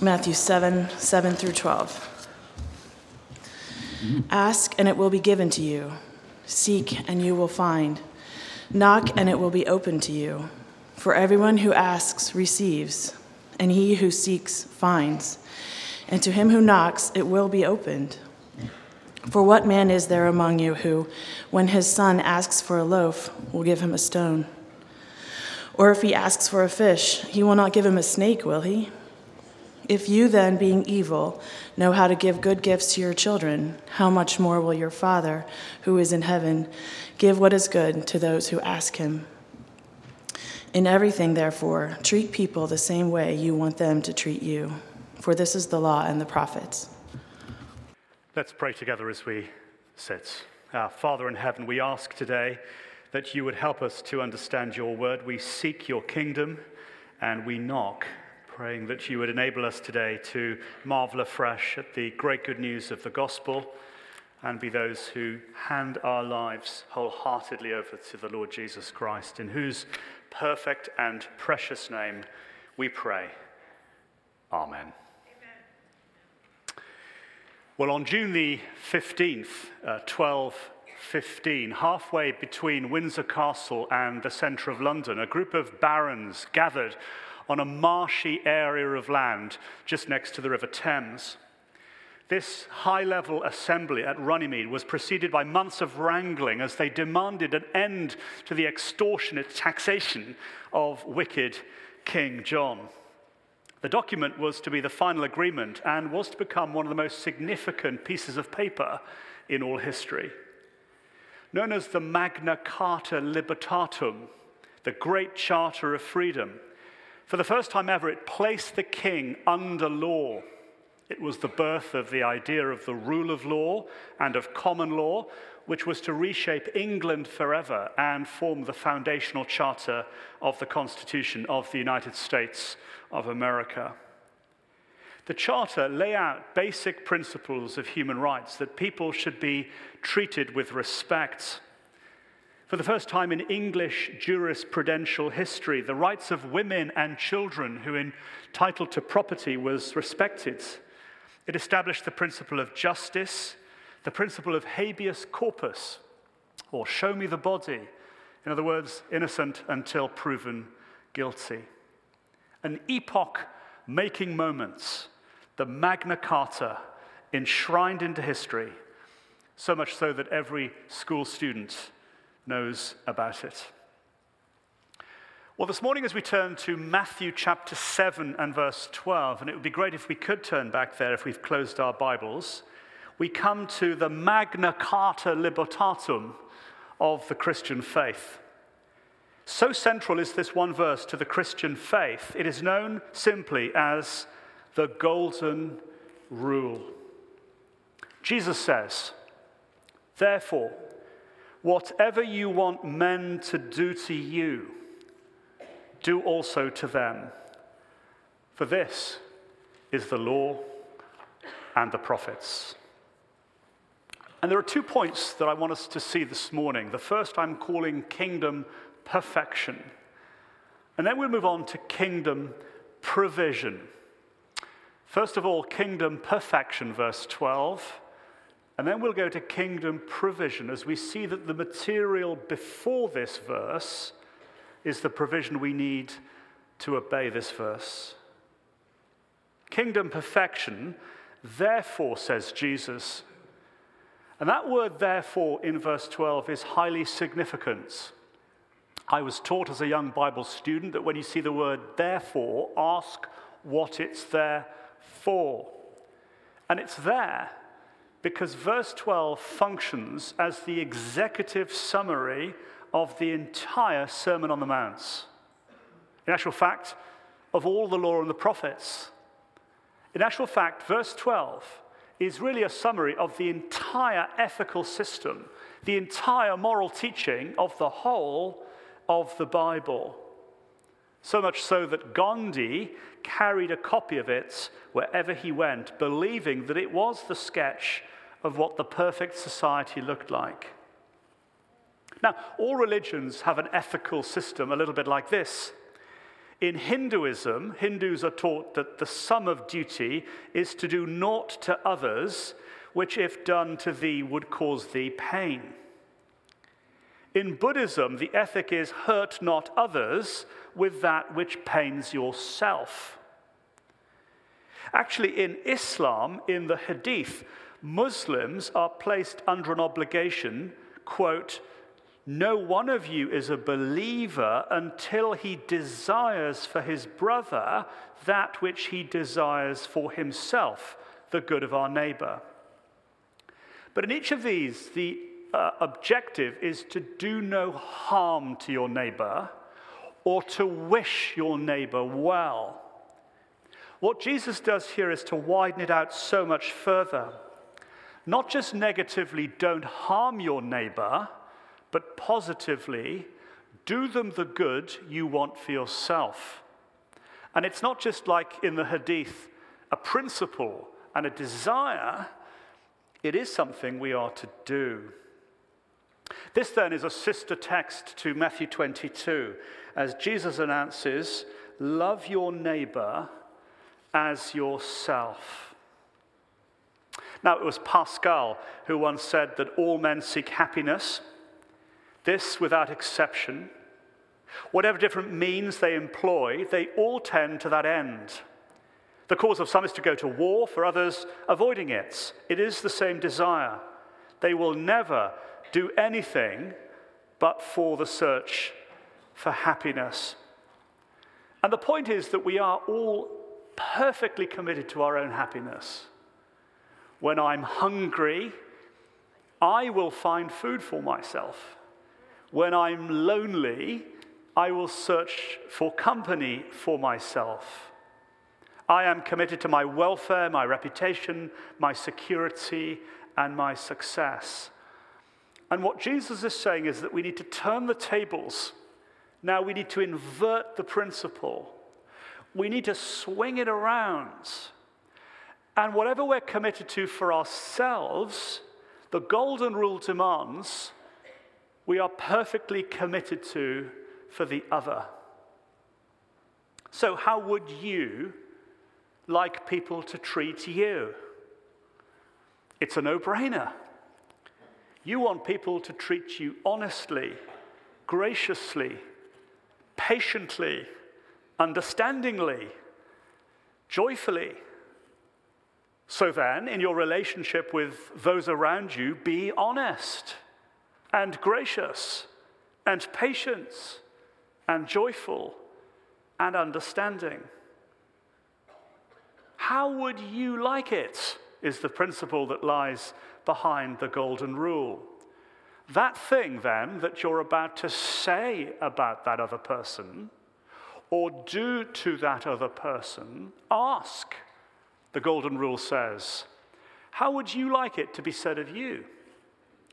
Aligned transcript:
Matthew 0.00 0.34
7 0.34 0.90
7 0.90 1.34
through 1.34 1.52
12. 1.52 2.28
Ask, 4.28 4.74
and 4.78 4.88
it 4.88 4.96
will 4.96 5.08
be 5.08 5.18
given 5.18 5.48
to 5.50 5.62
you. 5.62 5.92
Seek, 6.44 7.08
and 7.08 7.24
you 7.24 7.34
will 7.34 7.48
find. 7.48 8.00
Knock, 8.70 9.16
and 9.16 9.30
it 9.30 9.38
will 9.38 9.50
be 9.50 9.66
opened 9.66 10.02
to 10.02 10.12
you. 10.12 10.50
For 10.96 11.14
everyone 11.14 11.58
who 11.58 11.72
asks 11.72 12.34
receives, 12.34 13.14
and 13.58 13.72
he 13.72 13.94
who 13.94 14.10
seeks 14.10 14.64
finds. 14.64 15.38
And 16.08 16.22
to 16.22 16.30
him 16.30 16.50
who 16.50 16.60
knocks, 16.60 17.10
it 17.14 17.26
will 17.26 17.48
be 17.48 17.64
opened. 17.64 18.18
For 19.30 19.42
what 19.42 19.66
man 19.66 19.90
is 19.90 20.08
there 20.08 20.26
among 20.26 20.58
you 20.58 20.74
who, 20.74 21.08
when 21.50 21.68
his 21.68 21.90
son 21.90 22.20
asks 22.20 22.60
for 22.60 22.76
a 22.76 22.84
loaf, 22.84 23.30
will 23.50 23.64
give 23.64 23.80
him 23.80 23.94
a 23.94 23.98
stone? 23.98 24.46
Or 25.72 25.90
if 25.90 26.02
he 26.02 26.14
asks 26.14 26.48
for 26.48 26.62
a 26.62 26.68
fish, 26.68 27.22
he 27.22 27.42
will 27.42 27.54
not 27.54 27.72
give 27.72 27.86
him 27.86 27.96
a 27.96 28.02
snake, 28.02 28.44
will 28.44 28.60
he? 28.60 28.90
If 29.88 30.08
you 30.08 30.28
then, 30.28 30.56
being 30.56 30.84
evil, 30.84 31.40
know 31.76 31.92
how 31.92 32.08
to 32.08 32.14
give 32.14 32.40
good 32.40 32.62
gifts 32.62 32.94
to 32.94 33.00
your 33.00 33.14
children, 33.14 33.78
how 33.92 34.10
much 34.10 34.40
more 34.40 34.60
will 34.60 34.74
your 34.74 34.90
Father, 34.90 35.46
who 35.82 35.98
is 35.98 36.12
in 36.12 36.22
heaven, 36.22 36.68
give 37.18 37.38
what 37.38 37.52
is 37.52 37.68
good 37.68 38.06
to 38.08 38.18
those 38.18 38.48
who 38.48 38.60
ask 38.60 38.96
him? 38.96 39.26
In 40.74 40.86
everything, 40.86 41.34
therefore, 41.34 41.96
treat 42.02 42.32
people 42.32 42.66
the 42.66 42.76
same 42.76 43.10
way 43.10 43.34
you 43.34 43.54
want 43.54 43.76
them 43.76 44.02
to 44.02 44.12
treat 44.12 44.42
you, 44.42 44.72
for 45.20 45.34
this 45.34 45.54
is 45.54 45.68
the 45.68 45.80
law 45.80 46.04
and 46.04 46.20
the 46.20 46.26
prophets. 46.26 46.90
Let's 48.34 48.52
pray 48.52 48.72
together 48.72 49.08
as 49.08 49.24
we 49.24 49.48
sit. 49.94 50.42
Our 50.72 50.90
Father 50.90 51.28
in 51.28 51.36
heaven, 51.36 51.64
we 51.64 51.80
ask 51.80 52.12
today 52.14 52.58
that 53.12 53.34
you 53.34 53.44
would 53.44 53.54
help 53.54 53.82
us 53.82 54.02
to 54.02 54.20
understand 54.20 54.76
your 54.76 54.96
word. 54.96 55.24
We 55.24 55.38
seek 55.38 55.88
your 55.88 56.02
kingdom 56.02 56.58
and 57.20 57.46
we 57.46 57.58
knock, 57.58 58.06
praying 58.56 58.86
that 58.86 59.10
you 59.10 59.18
would 59.18 59.28
enable 59.28 59.66
us 59.66 59.80
today 59.80 60.18
to 60.24 60.56
marvel 60.82 61.20
afresh 61.20 61.76
at 61.76 61.94
the 61.94 62.10
great 62.12 62.42
good 62.42 62.58
news 62.58 62.90
of 62.90 63.02
the 63.02 63.10
gospel 63.10 63.66
and 64.42 64.58
be 64.58 64.70
those 64.70 65.08
who 65.08 65.38
hand 65.68 65.98
our 66.02 66.24
lives 66.24 66.84
wholeheartedly 66.88 67.74
over 67.74 67.98
to 67.98 68.16
the 68.16 68.30
Lord 68.30 68.50
Jesus 68.50 68.90
Christ, 68.90 69.40
in 69.40 69.50
whose 69.50 69.84
perfect 70.30 70.88
and 70.98 71.26
precious 71.36 71.90
name 71.90 72.24
we 72.78 72.88
pray. 72.88 73.26
Amen. 74.50 74.90
Well, 77.76 77.90
on 77.90 78.06
June 78.06 78.32
the 78.32 78.58
15th, 78.90 79.66
uh, 79.84 80.00
1215, 80.08 81.72
halfway 81.72 82.32
between 82.32 82.88
Windsor 82.88 83.24
Castle 83.24 83.86
and 83.90 84.22
the 84.22 84.30
centre 84.30 84.70
of 84.70 84.80
London, 84.80 85.18
a 85.18 85.26
group 85.26 85.52
of 85.52 85.78
barons 85.78 86.46
gathered 86.54 86.96
on 87.48 87.60
a 87.60 87.64
marshy 87.64 88.40
area 88.44 88.88
of 88.88 89.08
land 89.08 89.58
just 89.84 90.08
next 90.08 90.34
to 90.34 90.40
the 90.40 90.50
River 90.50 90.66
Thames. 90.66 91.36
This 92.28 92.66
high 92.70 93.04
level 93.04 93.44
assembly 93.44 94.02
at 94.02 94.18
Runnymede 94.18 94.66
was 94.66 94.82
preceded 94.82 95.30
by 95.30 95.44
months 95.44 95.80
of 95.80 96.00
wrangling 96.00 96.60
as 96.60 96.74
they 96.74 96.88
demanded 96.88 97.54
an 97.54 97.64
end 97.72 98.16
to 98.46 98.54
the 98.54 98.66
extortionate 98.66 99.54
taxation 99.54 100.34
of 100.72 101.04
wicked 101.04 101.58
King 102.04 102.42
John. 102.42 102.88
The 103.80 103.88
document 103.88 104.40
was 104.40 104.60
to 104.62 104.70
be 104.70 104.80
the 104.80 104.88
final 104.88 105.22
agreement 105.22 105.80
and 105.84 106.10
was 106.10 106.28
to 106.30 106.36
become 106.36 106.74
one 106.74 106.86
of 106.86 106.88
the 106.88 106.96
most 106.96 107.20
significant 107.20 108.04
pieces 108.04 108.36
of 108.36 108.50
paper 108.50 108.98
in 109.48 109.62
all 109.62 109.78
history. 109.78 110.32
Known 111.52 111.70
as 111.70 111.86
the 111.86 112.00
Magna 112.00 112.56
Carta 112.56 113.20
Libertatum, 113.20 114.26
the 114.82 114.90
Great 114.90 115.36
Charter 115.36 115.94
of 115.94 116.02
Freedom, 116.02 116.58
for 117.26 117.36
the 117.36 117.44
first 117.44 117.70
time 117.70 117.90
ever, 117.90 118.08
it 118.08 118.26
placed 118.26 118.76
the 118.76 118.82
king 118.82 119.36
under 119.46 119.88
law. 119.88 120.42
It 121.08 121.20
was 121.20 121.38
the 121.38 121.48
birth 121.48 121.94
of 121.94 122.10
the 122.10 122.22
idea 122.22 122.66
of 122.66 122.84
the 122.84 122.94
rule 122.94 123.30
of 123.30 123.44
law 123.44 123.84
and 124.18 124.34
of 124.34 124.54
common 124.54 124.90
law, 124.90 125.26
which 125.66 125.86
was 125.86 126.00
to 126.02 126.12
reshape 126.12 126.68
England 126.74 127.28
forever 127.28 127.90
and 127.98 128.26
form 128.26 128.64
the 128.64 128.72
foundational 128.72 129.44
charter 129.44 130.06
of 130.40 130.58
the 130.58 130.66
Constitution 130.66 131.46
of 131.48 131.70
the 131.70 131.78
United 131.78 132.14
States 132.14 132.76
of 133.10 133.26
America. 133.28 133.92
The 135.26 135.34
Charter 135.34 135.88
lay 135.88 136.14
out 136.14 136.54
basic 136.54 137.04
principles 137.04 137.78
of 137.78 137.88
human 137.88 138.20
rights 138.20 138.56
that 138.56 138.76
people 138.76 139.10
should 139.10 139.40
be 139.40 139.68
treated 140.00 140.54
with 140.54 140.72
respect. 140.72 141.60
For 142.66 142.76
the 142.76 142.82
first 142.82 143.08
time 143.08 143.30
in 143.32 143.40
English 143.40 144.10
jurisprudential 144.18 145.32
history, 145.32 145.80
the 145.80 145.94
rights 145.94 146.30
of 146.30 146.52
women 146.52 146.90
and 146.96 147.16
children 147.16 147.78
who 147.78 147.96
entitled 147.96 148.90
to 148.92 149.00
property 149.00 149.56
was 149.56 149.94
respected. 149.94 150.62
It 151.46 151.54
established 151.54 152.04
the 152.04 152.10
principle 152.10 152.58
of 152.58 152.74
justice, 152.74 153.54
the 154.02 154.10
principle 154.10 154.54
of 154.54 154.64
habeas 154.64 155.26
corpus, 155.30 156.00
or 156.72 156.86
show 156.86 157.14
me 157.14 157.26
the 157.26 157.36
body. 157.36 157.80
In 158.44 158.52
other 158.52 158.64
words, 158.64 159.02
innocent 159.12 159.62
until 159.68 160.08
proven 160.08 160.66
guilty 161.12 161.62
an 162.66 162.80
epoch 162.88 163.46
making 163.86 164.36
moment, 164.36 165.08
the 165.56 165.64
Magna 165.64 166.16
Carta, 166.16 166.78
enshrined 167.32 168.02
into 168.02 168.20
history, 168.20 168.72
so 169.54 169.74
much 169.74 169.94
so 169.94 170.12
that 170.12 170.28
every 170.28 170.72
school 170.88 171.24
student 171.24 171.92
knows 172.46 172.94
about 173.06 173.44
it. 173.44 173.66
Well, 175.58 175.66
this 175.66 175.80
morning, 175.80 176.04
as 176.04 176.12
we 176.12 176.20
turn 176.20 176.54
to 176.56 176.76
Matthew 176.76 177.32
chapter 177.32 177.74
7 177.74 178.36
and 178.38 178.54
verse 178.54 178.90
12, 178.92 179.40
and 179.40 179.50
it 179.50 179.54
would 179.54 179.62
be 179.62 179.70
great 179.70 179.94
if 179.94 180.08
we 180.08 180.14
could 180.14 180.44
turn 180.44 180.70
back 180.70 180.98
there 180.98 181.14
if 181.14 181.24
we've 181.24 181.40
closed 181.40 181.80
our 181.80 181.94
Bibles, 181.94 182.62
we 183.18 183.30
come 183.30 183.66
to 183.66 183.94
the 183.94 184.10
Magna 184.10 184.74
Carta 184.74 185.30
Libertatum 185.30 186.32
of 187.00 187.26
the 187.28 187.34
Christian 187.34 187.80
faith. 187.80 188.38
So 189.46 189.72
central 189.72 190.18
is 190.18 190.34
this 190.34 190.54
one 190.54 190.74
verse 190.74 191.06
to 191.06 191.16
the 191.16 191.24
Christian 191.24 191.74
faith. 191.74 192.36
It 192.36 192.46
is 192.46 192.62
known 192.62 193.00
simply 193.12 193.70
as 193.74 194.26
the 194.74 194.88
Golden 194.88 195.78
Rule. 196.28 196.82
Jesus 198.22 198.58
says, 198.58 199.12
Therefore, 200.18 200.72
whatever 201.66 202.22
you 202.22 202.48
want 202.48 202.84
men 202.84 203.40
to 203.40 203.58
do 203.58 203.92
to 203.92 204.14
you, 204.14 204.68
do 206.00 206.20
also 206.22 206.70
to 206.70 206.86
them. 206.86 207.26
For 208.54 208.64
this 208.64 209.18
is 209.90 210.06
the 210.06 210.16
law 210.16 210.60
and 211.74 211.90
the 211.90 211.98
prophets. 211.98 212.76
And 214.40 214.48
there 214.48 214.60
are 214.60 214.62
two 214.62 214.82
points 214.82 215.32
that 215.34 215.48
I 215.48 215.54
want 215.54 215.72
us 215.72 215.88
to 215.88 215.98
see 215.98 216.22
this 216.22 216.52
morning. 216.52 216.92
The 216.92 216.98
first 216.98 217.36
I'm 217.36 217.56
calling 217.56 218.02
kingdom 218.02 218.64
perfection. 219.04 219.82
And 220.96 221.04
then 221.04 221.18
we'll 221.18 221.28
move 221.28 221.44
on 221.44 221.66
to 221.66 221.78
kingdom 221.78 222.54
provision. 223.00 223.80
First 225.04 225.36
of 225.36 225.44
all, 225.44 225.64
kingdom 225.64 226.20
perfection, 226.22 226.92
verse 226.92 227.26
12. 227.28 228.00
And 228.78 228.86
then 228.86 229.00
we'll 229.00 229.12
go 229.12 229.28
to 229.28 229.40
kingdom 229.40 230.02
provision 230.06 230.68
as 230.68 230.84
we 230.84 230.96
see 230.96 231.24
that 231.26 231.46
the 231.46 231.54
material 231.54 232.36
before 232.36 233.08
this 233.08 233.38
verse 233.38 234.12
is 234.84 235.00
the 235.00 235.08
provision 235.08 235.60
we 235.60 235.72
need 235.72 236.12
to 236.80 236.96
obey 236.96 237.30
this 237.30 237.50
verse. 237.50 238.14
Kingdom 239.70 240.10
perfection, 240.10 240.94
therefore, 241.42 242.16
says 242.18 242.52
Jesus. 242.52 243.22
And 244.38 244.48
that 244.48 244.68
word, 244.68 244.98
therefore, 244.98 245.64
in 245.64 245.78
verse 245.78 246.06
12 246.08 246.50
is 246.50 246.62
highly 246.62 247.04
significant. 247.06 248.12
I 249.08 249.22
was 249.22 249.40
taught 249.40 249.70
as 249.70 249.80
a 249.80 249.86
young 249.86 250.10
Bible 250.10 250.44
student 250.44 250.92
that 250.92 251.04
when 251.04 251.16
you 251.16 251.22
see 251.22 251.40
the 251.40 251.52
word 251.52 251.80
therefore, 251.96 252.68
ask 252.76 253.26
what 253.62 254.00
it's 254.00 254.24
there 254.24 254.66
for. 255.22 255.66
And 256.68 256.78
it's 256.78 256.96
there 256.96 257.50
because 258.22 258.54
verse 258.54 258.92
12 258.94 259.38
functions 259.38 260.34
as 260.38 260.60
the 260.60 260.80
executive 260.80 261.72
summary 261.72 262.54
of 262.92 263.18
the 263.18 263.30
entire 263.30 264.06
Sermon 264.06 264.50
on 264.50 264.60
the 264.60 264.66
Mount. 264.66 265.26
In 266.26 266.32
actual 266.32 266.52
fact, 266.52 266.94
of 267.54 267.66
all 267.66 267.88
the 267.88 267.98
law 267.98 268.20
and 268.20 268.28
the 268.28 268.34
prophets. 268.34 269.10
In 270.14 270.22
actual 270.22 270.46
fact, 270.46 270.86
verse 270.86 271.14
12 271.14 271.64
is 272.18 272.40
really 272.40 272.62
a 272.62 272.68
summary 272.68 273.14
of 273.16 273.36
the 273.36 273.50
entire 273.50 274.26
ethical 274.38 274.84
system, 274.84 275.46
the 275.84 275.96
entire 275.96 276.56
moral 276.56 276.88
teaching 276.88 277.54
of 277.58 277.76
the 277.78 277.88
whole 277.88 278.64
of 279.08 279.36
the 279.38 279.46
Bible. 279.46 280.16
So 281.22 281.42
much 281.42 281.62
so 281.62 281.86
that 281.86 282.14
Gandhi 282.14 282.92
carried 283.26 283.70
a 283.70 283.76
copy 283.76 284.16
of 284.16 284.28
it 284.28 284.70
wherever 284.92 285.34
he 285.34 285.50
went, 285.52 285.98
believing 285.98 286.66
that 286.66 286.76
it 286.76 286.92
was 286.92 287.24
the 287.24 287.34
sketch 287.34 288.02
of 288.42 288.56
what 288.56 288.76
the 288.76 288.84
perfect 288.84 289.36
society 289.36 290.00
looked 290.00 290.30
like. 290.30 290.68
Now, 292.22 292.36
all 292.58 292.76
religions 292.76 293.42
have 293.42 293.58
an 293.58 293.68
ethical 293.72 294.22
system 294.22 294.72
a 294.72 294.76
little 294.76 294.94
bit 294.94 295.06
like 295.06 295.28
this. 295.28 295.72
In 296.60 296.76
Hinduism, 296.76 297.74
Hindus 297.78 298.24
are 298.24 298.30
taught 298.30 298.74
that 298.74 298.98
the 298.98 299.06
sum 299.06 299.46
of 299.46 299.66
duty 299.66 300.24
is 300.54 300.74
to 300.76 300.88
do 300.88 301.06
naught 301.06 301.60
to 301.62 301.78
others, 301.86 302.54
which, 302.94 303.18
if 303.18 303.44
done 303.44 303.76
to 303.78 303.92
thee, 303.92 304.22
would 304.22 304.48
cause 304.48 304.86
thee 304.86 305.10
pain. 305.10 305.74
In 307.34 307.56
Buddhism, 307.56 308.16
the 308.16 308.30
ethic 308.32 308.72
is 308.72 308.90
hurt 308.90 309.42
not 309.42 309.68
others 309.76 310.46
with 310.74 311.02
that 311.02 311.34
which 311.34 311.62
pains 311.66 312.14
yourself. 312.14 313.15
Actually, 314.92 315.40
in 315.40 315.56
Islam, 315.64 316.40
in 316.48 316.66
the 316.66 316.76
Hadith, 316.76 317.44
Muslims 317.82 318.70
are 318.74 318.88
placed 318.88 319.42
under 319.46 319.72
an 319.72 319.80
obligation, 319.80 320.72
quote, 321.04 321.60
no 322.28 322.56
one 322.56 322.88
of 322.88 323.06
you 323.06 323.30
is 323.30 323.50
a 323.50 323.56
believer 323.56 324.64
until 324.68 325.34
he 325.34 325.60
desires 325.68 326.66
for 326.66 326.82
his 326.82 327.06
brother 327.06 327.86
that 328.24 328.60
which 328.60 328.86
he 328.86 329.04
desires 329.04 329.86
for 329.86 330.10
himself, 330.10 330.96
the 331.30 331.40
good 331.40 331.62
of 331.62 331.72
our 331.72 331.88
neighbor. 331.88 332.40
But 333.94 334.02
in 334.02 334.10
each 334.10 334.32
of 334.32 334.42
these, 334.42 334.88
the 334.88 335.20
uh, 335.54 335.70
objective 335.80 336.56
is 336.60 336.82
to 336.90 337.00
do 337.00 337.40
no 337.40 337.70
harm 337.70 338.56
to 338.56 338.72
your 338.72 338.88
neighbor 338.88 339.48
or 340.24 340.42
to 340.42 340.66
wish 340.66 341.32
your 341.36 341.56
neighbor 341.56 342.02
well. 342.02 342.82
What 344.00 344.20
Jesus 344.20 344.60
does 344.60 344.90
here 344.90 345.10
is 345.10 345.24
to 345.24 345.36
widen 345.36 345.80
it 345.80 345.90
out 345.90 346.12
so 346.12 346.44
much 346.44 346.72
further. 346.72 347.32
Not 348.26 348.50
just 348.50 348.74
negatively, 348.74 349.46
don't 349.46 349.84
harm 349.84 350.40
your 350.40 350.60
neighbor 350.60 351.28
but 351.96 352.14
positively 352.14 353.26
do 353.86 354.06
them 354.06 354.30
the 354.36 354.44
good 354.44 354.94
you 355.08 355.26
want 355.26 355.56
for 355.56 355.72
yourself. 355.72 356.62
And 357.54 357.64
it's 357.64 357.82
not 357.82 358.00
just 358.00 358.28
like 358.28 358.52
in 358.62 358.74
the 358.74 358.84
Hadith, 358.84 359.48
a 359.90 359.96
principle 359.96 360.88
and 361.14 361.24
a 361.24 361.30
desire, 361.30 362.26
it 363.22 363.34
is 363.34 363.50
something 363.50 363.98
we 363.98 364.12
are 364.12 364.30
to 364.32 364.48
do. 364.66 365.12
This 366.52 366.68
then 366.68 366.92
is 366.92 367.04
a 367.04 367.08
sister 367.08 367.56
text 367.56 368.16
to 368.18 368.34
Matthew 368.34 368.66
22 368.66 369.54
as 369.96 370.14
Jesus 370.16 370.58
announces, 370.58 371.46
Love 371.78 372.26
your 372.26 372.52
neighbor 372.52 373.28
as 374.16 374.54
yourself. 374.54 375.74
Now, 377.44 377.58
it 377.58 377.64
was 377.64 377.78
Pascal 377.80 378.56
who 378.86 378.96
once 378.96 379.22
said 379.22 379.58
that 379.58 379.68
all 379.76 379.98
men 379.98 380.22
seek 380.22 380.48
happiness 380.48 381.20
this 382.24 382.58
without 382.58 382.90
exception. 382.90 383.68
Whatever 384.72 384.96
different 384.96 385.32
means 385.32 385.78
they 385.78 385.94
employ, 385.94 386.64
they 386.64 386.88
all 386.96 387.20
tend 387.20 387.60
to 387.60 387.68
that 387.68 387.84
end. 387.84 388.40
The 389.28 389.36
cause 389.36 389.60
of 389.60 389.68
some 389.68 389.84
is 389.84 389.92
to 389.92 390.00
go 390.00 390.14
to 390.14 390.26
war, 390.26 390.66
for 390.66 390.84
others, 390.84 391.26
avoiding 391.46 391.90
it. 391.90 392.32
It 392.48 392.58
is 392.58 392.80
the 392.80 392.88
same 392.88 393.20
desire. 393.20 393.78
They 394.40 394.54
will 394.54 394.74
never 394.74 395.32
do 395.72 395.90
anything 395.98 396.72
but 397.38 397.60
for 397.60 397.98
the 397.98 398.06
search 398.06 398.72
for 399.34 399.52
happiness. 399.52 400.36
And 401.62 401.70
the 401.72 401.78
point 401.78 402.08
is 402.08 402.28
that 402.28 402.44
we 402.44 402.58
are 402.58 402.80
all 402.88 403.45
perfectly 403.76 404.46
committed 404.46 404.88
to 404.90 405.02
our 405.02 405.16
own 405.16 405.30
happiness. 405.30 406.06
When 407.20 407.38
I'm 407.38 407.62
hungry, 407.62 408.52
I 409.60 409.90
will 409.90 410.10
find 410.10 410.50
food 410.50 410.82
for 410.82 411.02
myself. 411.02 411.76
When 412.50 412.74
I'm 412.74 413.08
lonely, 413.08 414.04
I 414.56 414.70
will 414.70 414.88
search 414.88 415.58
for 415.68 415.92
company 415.92 416.64
for 416.70 416.98
myself. 416.98 417.92
I 418.88 419.04
am 419.04 419.22
committed 419.22 419.60
to 419.62 419.68
my 419.68 419.84
welfare, 419.84 420.48
my 420.48 420.64
reputation, 420.64 421.50
my 421.78 421.92
security, 421.92 423.00
and 423.36 423.56
my 423.56 423.74
success. 423.74 424.70
And 425.70 425.82
what 425.82 425.98
Jesus 425.98 426.44
is 426.44 426.54
saying 426.54 426.86
is 426.86 427.00
that 427.00 427.12
we 427.12 427.22
need 427.22 427.36
to 427.38 427.44
turn 427.44 427.86
the 427.86 427.94
tables. 427.94 428.72
Now 429.42 429.62
we 429.62 429.74
need 429.74 429.90
to 429.90 430.00
invert 430.00 430.76
the 430.76 430.84
principle. 430.84 431.75
We 432.56 432.70
need 432.70 432.86
to 432.86 432.94
swing 432.94 433.58
it 433.58 433.68
around. 433.68 434.48
And 435.76 435.92
whatever 435.92 436.24
we're 436.24 436.40
committed 436.40 436.88
to 436.90 437.06
for 437.06 437.30
ourselves, 437.32 438.62
the 439.10 439.20
golden 439.20 439.76
rule 439.76 439.98
demands 439.98 440.92
we 441.84 441.98
are 441.98 442.08
perfectly 442.08 442.82
committed 442.82 443.42
to 443.44 443.90
for 444.30 444.46
the 444.46 444.64
other. 444.72 445.04
So, 446.90 447.14
how 447.14 447.38
would 447.38 447.68
you 447.82 448.32
like 449.26 449.68
people 449.68 450.02
to 450.04 450.16
treat 450.16 450.66
you? 450.66 451.14
It's 452.80 452.96
a 452.96 453.02
no 453.02 453.18
brainer. 453.18 453.72
You 455.04 455.20
want 455.20 455.44
people 455.44 455.78
to 455.80 455.92
treat 455.92 456.40
you 456.40 456.56
honestly, 456.64 457.34
graciously, 458.06 458.96
patiently, 459.96 460.86
understandingly, 461.58 462.68
joyfully. 463.88 464.52
So 466.08 466.30
then, 466.30 466.68
in 466.68 466.80
your 466.80 466.94
relationship 466.94 467.72
with 467.74 468.22
those 468.22 468.48
around 468.48 468.94
you, 468.94 469.16
be 469.16 469.52
honest 469.56 470.36
and 471.12 471.40
gracious 471.40 472.26
and 472.86 473.06
patient 473.12 474.00
and 474.68 474.86
joyful 474.86 475.54
and 476.38 476.54
understanding. 476.54 477.40
How 479.56 479.90
would 479.90 480.20
you 480.20 480.62
like 480.62 480.92
it? 480.92 481.38
Is 481.62 481.80
the 481.80 481.88
principle 481.88 482.46
that 482.48 482.62
lies 482.62 483.14
behind 483.44 483.98
the 483.98 484.08
golden 484.08 484.54
rule. 484.54 485.02
That 485.92 486.16
thing, 486.16 486.60
then, 486.62 487.00
that 487.00 487.22
you're 487.22 487.40
about 487.40 487.76
to 487.78 487.88
say 487.88 488.74
about 488.80 489.24
that 489.24 489.40
other 489.40 489.58
person 489.58 490.30
or 491.10 491.30
do 491.46 491.84
to 491.84 492.16
that 492.18 492.46
other 492.46 492.68
person, 492.68 493.52
ask. 493.70 494.34
The 495.12 495.20
golden 495.20 495.56
rule 495.56 495.78
says, 495.78 496.44
How 497.10 497.30
would 497.32 497.54
you 497.54 497.72
like 497.72 497.98
it 497.98 498.12
to 498.14 498.22
be 498.22 498.32
said 498.32 498.58
of 498.58 498.76
you? 498.76 499.04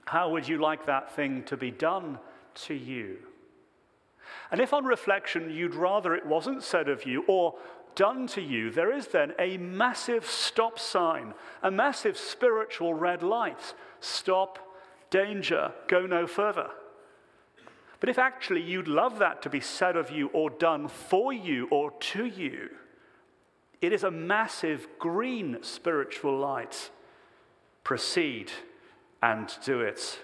How 0.06 0.30
would 0.32 0.48
you 0.48 0.58
like 0.58 0.86
that 0.86 1.16
thing 1.16 1.44
to 1.44 1.56
be 1.56 1.72
done 1.72 2.20
to 2.66 2.74
you? 2.74 3.18
And 4.52 4.60
if 4.60 4.74
on 4.74 4.86
reflection 4.86 5.50
you'd 5.50 5.76
rather 5.76 6.14
it 6.16 6.26
wasn't 6.26 6.64
said 6.64 6.90
of 6.90 7.06
you 7.06 7.24
or 7.28 7.56
done 7.96 8.28
to 8.28 8.42
you, 8.42 8.72
there 8.72 8.92
is 8.92 9.08
then 9.08 9.34
a 9.40 9.58
massive 9.58 10.26
stop 10.26 10.80
sign, 10.80 11.34
a 11.62 11.72
massive 11.72 12.18
spiritual 12.18 12.94
red 12.94 13.24
light. 13.24 13.76
Stop, 14.00 14.60
danger, 15.10 15.72
go 15.88 16.06
no 16.06 16.28
further. 16.28 16.70
But 18.04 18.10
if 18.10 18.20
actually 18.20 18.62
you'd 18.62 18.90
love 18.90 19.20
that 19.20 19.42
to 19.44 19.50
be 19.50 19.62
said 19.62 19.96
of 19.96 20.12
you 20.12 20.28
or 20.34 20.50
done 20.50 20.90
for 20.90 21.32
you 21.32 21.70
or 21.72 21.92
to 21.92 22.26
you, 22.26 22.70
it 23.80 23.94
is 23.94 24.04
a 24.04 24.12
massive 24.12 24.90
green 25.00 25.60
spiritual 25.62 26.38
light. 26.38 26.92
Proceed 27.86 28.52
and 29.22 29.50
do 29.64 29.80
it. 29.80 30.20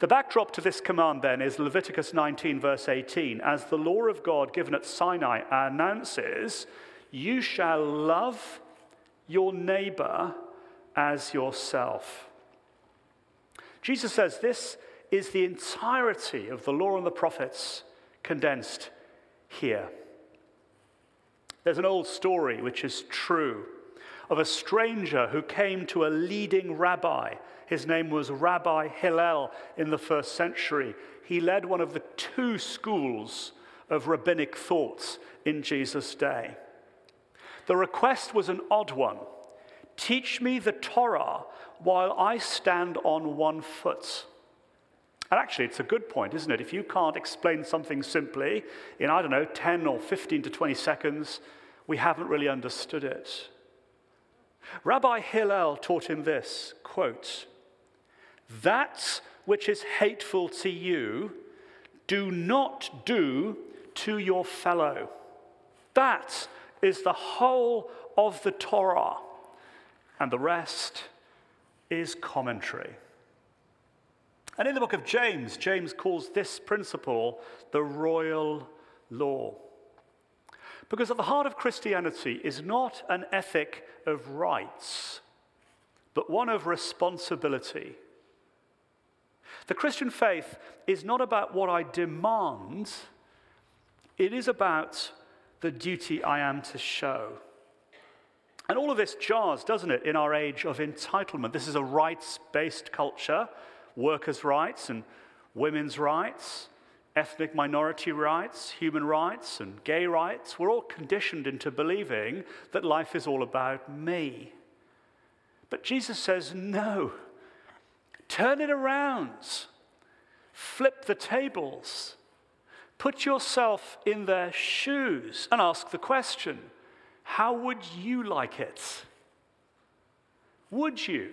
The 0.00 0.08
backdrop 0.08 0.50
to 0.54 0.60
this 0.60 0.80
command 0.80 1.22
then 1.22 1.40
is 1.40 1.60
Leviticus 1.60 2.12
19, 2.12 2.58
verse 2.58 2.88
18. 2.88 3.40
As 3.40 3.66
the 3.66 3.78
law 3.78 4.08
of 4.08 4.24
God 4.24 4.52
given 4.52 4.74
at 4.74 4.84
Sinai 4.84 5.42
announces, 5.52 6.66
you 7.12 7.40
shall 7.40 7.84
love 7.84 8.58
your 9.28 9.52
neighbor 9.52 10.34
as 10.96 11.32
yourself. 11.32 12.28
Jesus 13.82 14.12
says 14.12 14.40
this 14.40 14.76
is 15.10 15.30
the 15.30 15.44
entirety 15.44 16.48
of 16.48 16.64
the 16.64 16.72
law 16.72 16.96
and 16.96 17.06
the 17.06 17.10
prophets 17.10 17.82
condensed 18.22 18.90
here. 19.48 19.88
There's 21.64 21.78
an 21.78 21.84
old 21.84 22.06
story 22.06 22.62
which 22.62 22.84
is 22.84 23.02
true 23.08 23.64
of 24.30 24.38
a 24.38 24.44
stranger 24.44 25.26
who 25.28 25.42
came 25.42 25.86
to 25.86 26.06
a 26.06 26.08
leading 26.08 26.74
rabbi. 26.74 27.34
His 27.66 27.86
name 27.86 28.10
was 28.10 28.30
Rabbi 28.30 28.88
Hillel 28.88 29.50
in 29.76 29.90
the 29.90 29.98
first 29.98 30.36
century. 30.36 30.94
He 31.24 31.40
led 31.40 31.64
one 31.64 31.80
of 31.80 31.92
the 31.92 32.02
two 32.16 32.56
schools 32.58 33.52
of 33.90 34.06
rabbinic 34.06 34.56
thoughts 34.56 35.18
in 35.44 35.62
Jesus' 35.62 36.14
day. 36.14 36.56
The 37.66 37.76
request 37.76 38.34
was 38.34 38.48
an 38.48 38.60
odd 38.70 38.92
one 38.92 39.18
Teach 39.96 40.40
me 40.40 40.58
the 40.58 40.72
Torah 40.72 41.42
while 41.78 42.12
I 42.12 42.38
stand 42.38 42.96
on 43.04 43.36
one 43.36 43.60
foot. 43.60 44.24
And 45.30 45.38
actually, 45.38 45.66
it's 45.66 45.80
a 45.80 45.84
good 45.84 46.08
point, 46.08 46.34
isn't 46.34 46.50
it? 46.50 46.60
If 46.60 46.72
you 46.72 46.82
can't 46.82 47.16
explain 47.16 47.64
something 47.64 48.02
simply 48.02 48.64
in, 48.98 49.10
I 49.10 49.22
don't 49.22 49.30
know, 49.30 49.44
10 49.44 49.86
or 49.86 50.00
15 50.00 50.42
to 50.42 50.50
20 50.50 50.74
seconds, 50.74 51.40
we 51.86 51.98
haven't 51.98 52.28
really 52.28 52.48
understood 52.48 53.04
it. 53.04 53.48
Rabbi 54.82 55.20
Hillel 55.20 55.76
taught 55.76 56.10
him 56.10 56.24
this 56.24 56.74
quote, 56.82 57.46
That 58.62 59.20
which 59.44 59.68
is 59.68 59.82
hateful 59.98 60.48
to 60.48 60.68
you, 60.68 61.32
do 62.06 62.30
not 62.30 63.04
do 63.06 63.56
to 63.94 64.18
your 64.18 64.44
fellow. 64.44 65.10
That 65.94 66.48
is 66.82 67.02
the 67.02 67.12
whole 67.12 67.90
of 68.16 68.42
the 68.42 68.50
Torah, 68.50 69.16
and 70.18 70.30
the 70.30 70.38
rest 70.38 71.04
is 71.88 72.14
commentary. 72.14 72.96
And 74.60 74.68
in 74.68 74.74
the 74.74 74.80
book 74.80 74.92
of 74.92 75.06
James, 75.06 75.56
James 75.56 75.94
calls 75.94 76.28
this 76.34 76.60
principle 76.60 77.40
the 77.72 77.82
royal 77.82 78.68
law. 79.10 79.54
Because 80.90 81.10
at 81.10 81.16
the 81.16 81.22
heart 81.22 81.46
of 81.46 81.56
Christianity 81.56 82.42
is 82.44 82.60
not 82.60 83.02
an 83.08 83.24
ethic 83.32 83.86
of 84.04 84.28
rights, 84.28 85.22
but 86.12 86.28
one 86.28 86.50
of 86.50 86.66
responsibility. 86.66 87.94
The 89.66 89.72
Christian 89.72 90.10
faith 90.10 90.58
is 90.86 91.04
not 91.04 91.22
about 91.22 91.54
what 91.54 91.70
I 91.70 91.82
demand, 91.82 92.92
it 94.18 94.34
is 94.34 94.46
about 94.46 95.10
the 95.62 95.70
duty 95.70 96.22
I 96.22 96.40
am 96.40 96.60
to 96.62 96.76
show. 96.76 97.38
And 98.68 98.76
all 98.76 98.90
of 98.90 98.98
this 98.98 99.14
jars, 99.14 99.64
doesn't 99.64 99.90
it, 99.90 100.02
in 100.02 100.16
our 100.16 100.34
age 100.34 100.66
of 100.66 100.80
entitlement? 100.80 101.54
This 101.54 101.66
is 101.66 101.76
a 101.76 101.82
rights 101.82 102.38
based 102.52 102.92
culture 102.92 103.48
workers' 103.96 104.44
rights 104.44 104.90
and 104.90 105.04
women's 105.54 105.98
rights, 105.98 106.68
ethnic 107.16 107.54
minority 107.54 108.12
rights, 108.12 108.70
human 108.70 109.04
rights, 109.04 109.60
and 109.60 109.82
gay 109.84 110.06
rights. 110.06 110.58
We're 110.58 110.70
all 110.70 110.82
conditioned 110.82 111.46
into 111.46 111.70
believing 111.70 112.44
that 112.72 112.84
life 112.84 113.14
is 113.14 113.26
all 113.26 113.42
about 113.42 113.90
me. 113.92 114.52
But 115.68 115.82
Jesus 115.82 116.18
says, 116.18 116.54
no, 116.54 117.12
turn 118.28 118.60
it 118.60 118.70
around, 118.70 119.30
flip 120.52 121.04
the 121.04 121.14
tables. 121.14 122.16
Put 122.98 123.24
yourself 123.24 123.96
in 124.04 124.26
their 124.26 124.52
shoes 124.52 125.48
and 125.50 125.58
ask 125.58 125.90
the 125.90 125.96
question 125.96 126.58
how 127.22 127.54
would 127.54 127.78
you 127.96 128.24
like 128.24 128.60
it? 128.60 129.04
Would 130.70 131.06
you 131.06 131.30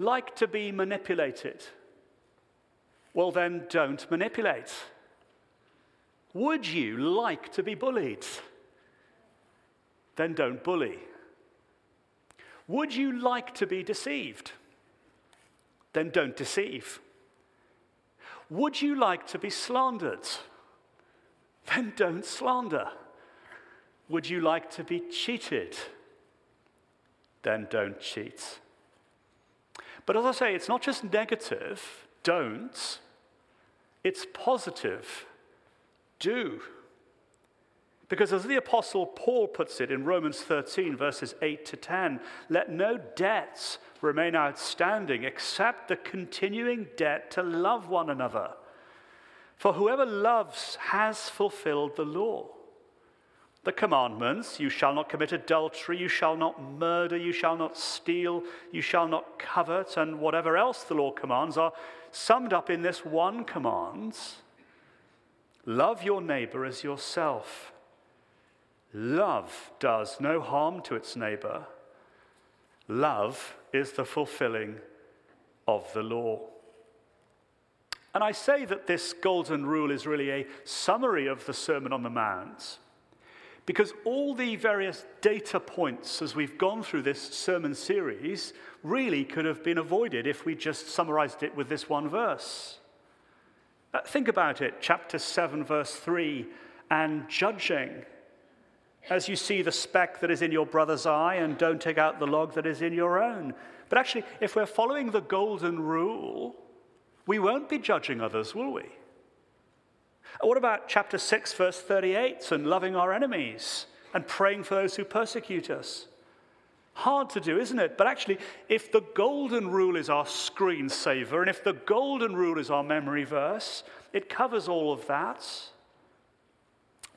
like 0.00 0.34
to 0.36 0.48
be 0.48 0.72
manipulated? 0.72 1.62
Well, 3.12 3.30
then 3.30 3.66
don't 3.68 4.10
manipulate. 4.10 4.72
Would 6.32 6.66
you 6.66 6.96
like 6.96 7.52
to 7.52 7.62
be 7.62 7.74
bullied? 7.74 8.24
Then 10.16 10.32
don't 10.34 10.64
bully. 10.64 10.98
Would 12.66 12.94
you 12.94 13.20
like 13.20 13.54
to 13.54 13.66
be 13.66 13.82
deceived? 13.82 14.52
Then 15.92 16.10
don't 16.10 16.36
deceive. 16.36 17.00
Would 18.48 18.80
you 18.80 18.94
like 18.94 19.26
to 19.28 19.38
be 19.38 19.50
slandered? 19.50 20.26
then 21.66 21.92
don't 21.96 22.24
slander. 22.24 22.88
Would 24.08 24.28
you 24.28 24.40
like 24.40 24.70
to 24.72 24.84
be 24.84 25.00
cheated? 25.10 25.76
Then 27.42 27.68
don't 27.70 28.00
cheat. 28.00 28.60
But 30.06 30.16
as 30.16 30.24
I 30.24 30.32
say, 30.32 30.54
it's 30.54 30.68
not 30.68 30.82
just 30.82 31.04
negative, 31.04 32.06
don't, 32.22 32.98
it's 34.02 34.26
positive, 34.32 35.26
do. 36.18 36.60
Because 38.08 38.32
as 38.32 38.44
the 38.44 38.56
Apostle 38.56 39.06
Paul 39.06 39.46
puts 39.46 39.80
it 39.80 39.92
in 39.92 40.04
Romans 40.04 40.40
13, 40.40 40.96
verses 40.96 41.34
8 41.42 41.64
to 41.66 41.76
10, 41.76 42.20
let 42.48 42.70
no 42.70 42.98
debts 43.14 43.78
remain 44.00 44.34
outstanding 44.34 45.22
except 45.22 45.86
the 45.86 45.96
continuing 45.96 46.88
debt 46.96 47.30
to 47.32 47.42
love 47.42 47.88
one 47.88 48.10
another. 48.10 48.50
For 49.56 49.74
whoever 49.74 50.04
loves 50.04 50.76
has 50.76 51.28
fulfilled 51.28 51.94
the 51.94 52.04
law. 52.04 52.48
The 53.64 53.72
commandments. 53.72 54.58
You 54.58 54.70
shall 54.70 54.94
not 54.94 55.08
commit 55.08 55.32
adultery, 55.32 55.98
you 55.98 56.08
shall 56.08 56.36
not 56.36 56.62
murder, 56.62 57.16
you 57.16 57.32
shall 57.32 57.56
not 57.56 57.76
steal, 57.76 58.42
you 58.72 58.80
shall 58.80 59.06
not 59.06 59.38
covet, 59.38 59.96
and 59.96 60.18
whatever 60.18 60.56
else 60.56 60.84
the 60.84 60.94
law 60.94 61.10
commands 61.10 61.58
are 61.58 61.72
summed 62.10 62.52
up 62.52 62.70
in 62.70 62.82
this 62.82 63.04
one 63.04 63.44
command. 63.44 64.16
Love 65.66 66.02
your 66.02 66.22
neighbor 66.22 66.64
as 66.64 66.82
yourself. 66.82 67.72
Love 68.92 69.70
does 69.78 70.20
no 70.20 70.40
harm 70.40 70.80
to 70.82 70.96
its 70.96 71.14
neighbor. 71.14 71.66
Love 72.88 73.56
is 73.72 73.92
the 73.92 74.04
fulfilling 74.04 74.76
of 75.68 75.92
the 75.92 76.02
law. 76.02 76.40
And 78.14 78.24
I 78.24 78.32
say 78.32 78.64
that 78.64 78.88
this 78.88 79.12
golden 79.12 79.64
rule 79.64 79.92
is 79.92 80.06
really 80.06 80.30
a 80.30 80.46
summary 80.64 81.28
of 81.28 81.46
the 81.46 81.54
Sermon 81.54 81.92
on 81.92 82.02
the 82.02 82.10
Mount 82.10 82.78
because 83.70 83.94
all 84.04 84.34
the 84.34 84.56
various 84.56 85.04
data 85.20 85.60
points 85.60 86.22
as 86.22 86.34
we've 86.34 86.58
gone 86.58 86.82
through 86.82 87.02
this 87.02 87.22
sermon 87.22 87.72
series 87.72 88.52
really 88.82 89.24
could 89.24 89.44
have 89.44 89.62
been 89.62 89.78
avoided 89.78 90.26
if 90.26 90.44
we 90.44 90.56
just 90.56 90.88
summarized 90.88 91.44
it 91.44 91.54
with 91.54 91.68
this 91.68 91.88
one 91.88 92.08
verse. 92.08 92.78
Uh, 93.94 94.00
think 94.00 94.26
about 94.26 94.60
it, 94.60 94.74
chapter 94.80 95.20
7, 95.20 95.62
verse 95.62 95.94
3, 95.94 96.48
and 96.90 97.28
judging. 97.28 98.04
As 99.08 99.28
you 99.28 99.36
see 99.36 99.62
the 99.62 99.70
speck 99.70 100.18
that 100.18 100.32
is 100.32 100.42
in 100.42 100.50
your 100.50 100.66
brother's 100.66 101.06
eye, 101.06 101.36
and 101.36 101.56
don't 101.56 101.80
take 101.80 101.96
out 101.96 102.18
the 102.18 102.26
log 102.26 102.54
that 102.54 102.66
is 102.66 102.82
in 102.82 102.92
your 102.92 103.22
own. 103.22 103.54
But 103.88 103.98
actually, 103.98 104.24
if 104.40 104.56
we're 104.56 104.66
following 104.66 105.12
the 105.12 105.20
golden 105.20 105.78
rule, 105.78 106.56
we 107.24 107.38
won't 107.38 107.68
be 107.68 107.78
judging 107.78 108.20
others, 108.20 108.52
will 108.52 108.72
we? 108.72 108.86
What 110.40 110.56
about 110.56 110.88
chapter 110.88 111.18
6, 111.18 111.52
verse 111.54 111.80
38, 111.80 112.50
and 112.52 112.66
loving 112.66 112.96
our 112.96 113.12
enemies 113.12 113.86
and 114.14 114.26
praying 114.26 114.64
for 114.64 114.74
those 114.74 114.96
who 114.96 115.04
persecute 115.04 115.70
us? 115.70 116.06
Hard 116.94 117.30
to 117.30 117.40
do, 117.40 117.58
isn't 117.58 117.78
it? 117.78 117.96
But 117.96 118.06
actually, 118.06 118.38
if 118.68 118.90
the 118.90 119.02
golden 119.14 119.70
rule 119.70 119.96
is 119.96 120.10
our 120.10 120.24
screensaver, 120.24 121.40
and 121.40 121.48
if 121.48 121.62
the 121.64 121.72
golden 121.72 122.34
rule 122.34 122.58
is 122.58 122.70
our 122.70 122.82
memory 122.82 123.24
verse, 123.24 123.84
it 124.12 124.28
covers 124.28 124.68
all 124.68 124.92
of 124.92 125.06
that. 125.06 125.46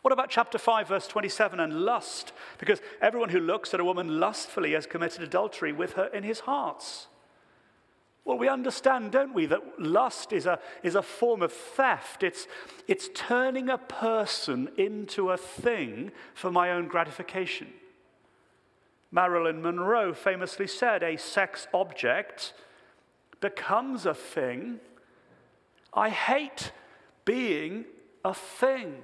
What 0.01 0.11
about 0.11 0.29
chapter 0.29 0.57
5, 0.57 0.89
verse 0.89 1.07
27, 1.07 1.59
and 1.59 1.85
lust? 1.85 2.33
Because 2.59 2.81
everyone 3.01 3.29
who 3.29 3.39
looks 3.39 3.73
at 3.73 3.79
a 3.79 3.85
woman 3.85 4.19
lustfully 4.19 4.73
has 4.73 4.85
committed 4.85 5.23
adultery 5.23 5.71
with 5.71 5.93
her 5.93 6.07
in 6.07 6.23
his 6.23 6.41
heart. 6.41 7.07
Well, 8.25 8.37
we 8.37 8.47
understand, 8.47 9.11
don't 9.11 9.33
we, 9.33 9.47
that 9.47 9.79
lust 9.79 10.31
is 10.31 10.45
a, 10.45 10.59
is 10.81 10.95
a 10.95 11.01
form 11.01 11.41
of 11.41 11.51
theft. 11.51 12.23
It's, 12.23 12.47
it's 12.87 13.09
turning 13.13 13.69
a 13.69 13.77
person 13.77 14.69
into 14.77 15.31
a 15.31 15.37
thing 15.37 16.11
for 16.33 16.49
my 16.49 16.71
own 16.71 16.87
gratification. 16.87 17.67
Marilyn 19.11 19.61
Monroe 19.61 20.13
famously 20.13 20.67
said, 20.67 21.03
A 21.03 21.17
sex 21.17 21.67
object 21.73 22.53
becomes 23.41 24.05
a 24.05 24.13
thing. 24.13 24.79
I 25.93 26.09
hate 26.09 26.71
being 27.25 27.85
a 28.23 28.33
thing. 28.33 29.03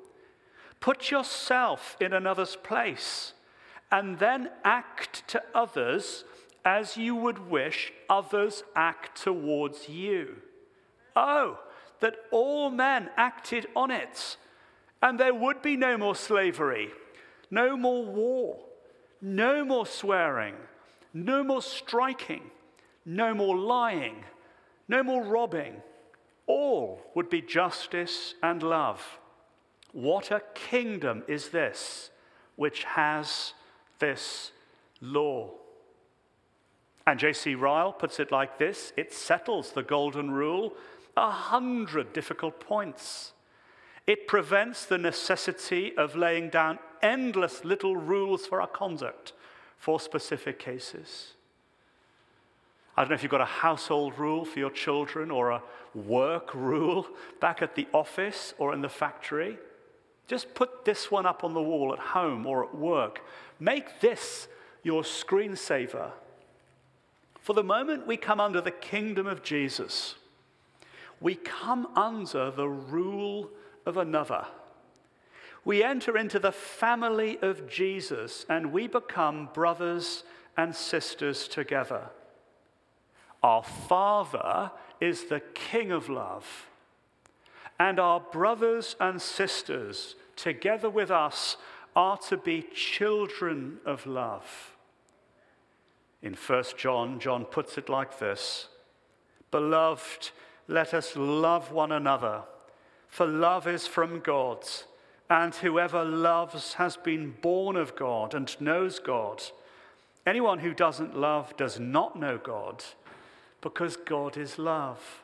Put 0.80 1.10
yourself 1.10 1.96
in 1.98 2.12
another's 2.12 2.56
place 2.56 3.32
and 3.90 4.18
then 4.18 4.50
act 4.64 5.26
to 5.28 5.42
others 5.54 6.24
as 6.64 6.96
you 6.96 7.14
would 7.14 7.50
wish 7.50 7.92
others 8.08 8.64
act 8.76 9.22
towards 9.22 9.88
you. 9.88 10.36
Oh, 11.16 11.58
that 12.00 12.16
all 12.30 12.70
men 12.70 13.08
acted 13.16 13.66
on 13.76 13.90
it, 13.90 14.36
and 15.00 15.18
there 15.18 15.34
would 15.34 15.62
be 15.62 15.76
no 15.76 15.96
more 15.96 16.16
slavery, 16.16 16.90
no 17.50 17.76
more 17.76 18.04
war, 18.04 18.58
no 19.24 19.64
more 19.64 19.86
swearing, 19.86 20.54
no 21.14 21.42
more 21.42 21.62
striking, 21.62 22.42
no 23.06 23.32
more 23.32 23.56
lying, 23.56 24.22
no 24.86 25.02
more 25.02 25.24
robbing. 25.24 25.76
All 26.46 27.00
would 27.14 27.30
be 27.30 27.40
justice 27.40 28.34
and 28.42 28.62
love. 28.62 29.18
What 29.92 30.30
a 30.30 30.42
kingdom 30.54 31.22
is 31.26 31.48
this 31.48 32.10
which 32.56 32.84
has 32.84 33.54
this 33.98 34.52
law? 35.00 35.52
And 37.06 37.18
J.C. 37.18 37.54
Ryle 37.54 37.92
puts 37.92 38.20
it 38.20 38.30
like 38.30 38.58
this 38.58 38.92
it 38.94 39.10
settles 39.12 39.72
the 39.72 39.82
golden 39.82 40.32
rule 40.32 40.74
a 41.16 41.30
hundred 41.30 42.12
difficult 42.12 42.60
points. 42.60 43.32
It 44.06 44.26
prevents 44.26 44.84
the 44.84 44.98
necessity 44.98 45.96
of 45.96 46.14
laying 46.14 46.50
down 46.50 46.78
endless 47.04 47.64
little 47.64 47.94
rules 47.94 48.46
for 48.46 48.60
our 48.60 48.66
conduct 48.66 49.34
for 49.78 50.00
specific 50.00 50.58
cases. 50.58 51.34
I 52.96 53.02
don't 53.02 53.10
know 53.10 53.14
if 53.14 53.22
you've 53.22 53.30
got 53.30 53.40
a 53.40 53.44
household 53.44 54.18
rule 54.18 54.44
for 54.44 54.58
your 54.58 54.70
children 54.70 55.30
or 55.30 55.50
a 55.50 55.62
work 55.94 56.54
rule 56.54 57.06
back 57.40 57.60
at 57.60 57.74
the 57.74 57.86
office 57.92 58.54
or 58.58 58.72
in 58.72 58.80
the 58.80 58.88
factory. 58.88 59.58
Just 60.26 60.54
put 60.54 60.84
this 60.84 61.10
one 61.10 61.26
up 61.26 61.44
on 61.44 61.52
the 61.52 61.62
wall 61.62 61.92
at 61.92 61.98
home 61.98 62.46
or 62.46 62.64
at 62.64 62.74
work. 62.74 63.20
Make 63.60 64.00
this 64.00 64.48
your 64.82 65.02
screensaver. 65.02 66.10
For 67.40 67.52
the 67.52 67.62
moment 67.62 68.06
we 68.06 68.16
come 68.16 68.40
under 68.40 68.60
the 68.60 68.70
kingdom 68.70 69.26
of 69.26 69.42
Jesus, 69.42 70.14
we 71.20 71.34
come 71.34 71.88
under 71.94 72.50
the 72.50 72.68
rule 72.68 73.50
of 73.84 73.98
another. 73.98 74.46
We 75.64 75.82
enter 75.82 76.16
into 76.16 76.38
the 76.38 76.52
family 76.52 77.38
of 77.40 77.68
Jesus 77.68 78.44
and 78.48 78.72
we 78.72 78.86
become 78.86 79.48
brothers 79.54 80.24
and 80.56 80.74
sisters 80.74 81.48
together. 81.48 82.10
Our 83.42 83.62
Father 83.62 84.70
is 85.00 85.24
the 85.24 85.40
King 85.40 85.92
of 85.92 86.08
love, 86.08 86.66
and 87.78 87.98
our 87.98 88.20
brothers 88.20 88.96
and 89.00 89.20
sisters, 89.20 90.14
together 90.36 90.88
with 90.88 91.10
us, 91.10 91.56
are 91.94 92.16
to 92.16 92.36
be 92.36 92.66
children 92.74 93.78
of 93.84 94.06
love. 94.06 94.74
In 96.22 96.34
1 96.34 96.64
John, 96.78 97.20
John 97.20 97.44
puts 97.44 97.76
it 97.76 97.88
like 97.88 98.18
this 98.18 98.68
Beloved, 99.50 100.30
let 100.66 100.94
us 100.94 101.14
love 101.14 101.70
one 101.70 101.92
another, 101.92 102.42
for 103.08 103.26
love 103.26 103.68
is 103.68 103.86
from 103.86 104.20
God, 104.20 104.64
and 105.30 105.54
whoever 105.54 106.04
loves 106.04 106.74
has 106.74 106.96
been 106.96 107.34
born 107.40 107.76
of 107.76 107.96
God 107.96 108.34
and 108.34 108.60
knows 108.60 108.98
God. 108.98 109.42
Anyone 110.26 110.58
who 110.60 110.74
doesn't 110.74 111.16
love 111.16 111.56
does 111.56 111.78
not 111.78 112.18
know 112.18 112.38
God, 112.38 112.84
because 113.60 113.96
God 113.96 114.36
is 114.36 114.58
love. 114.58 115.22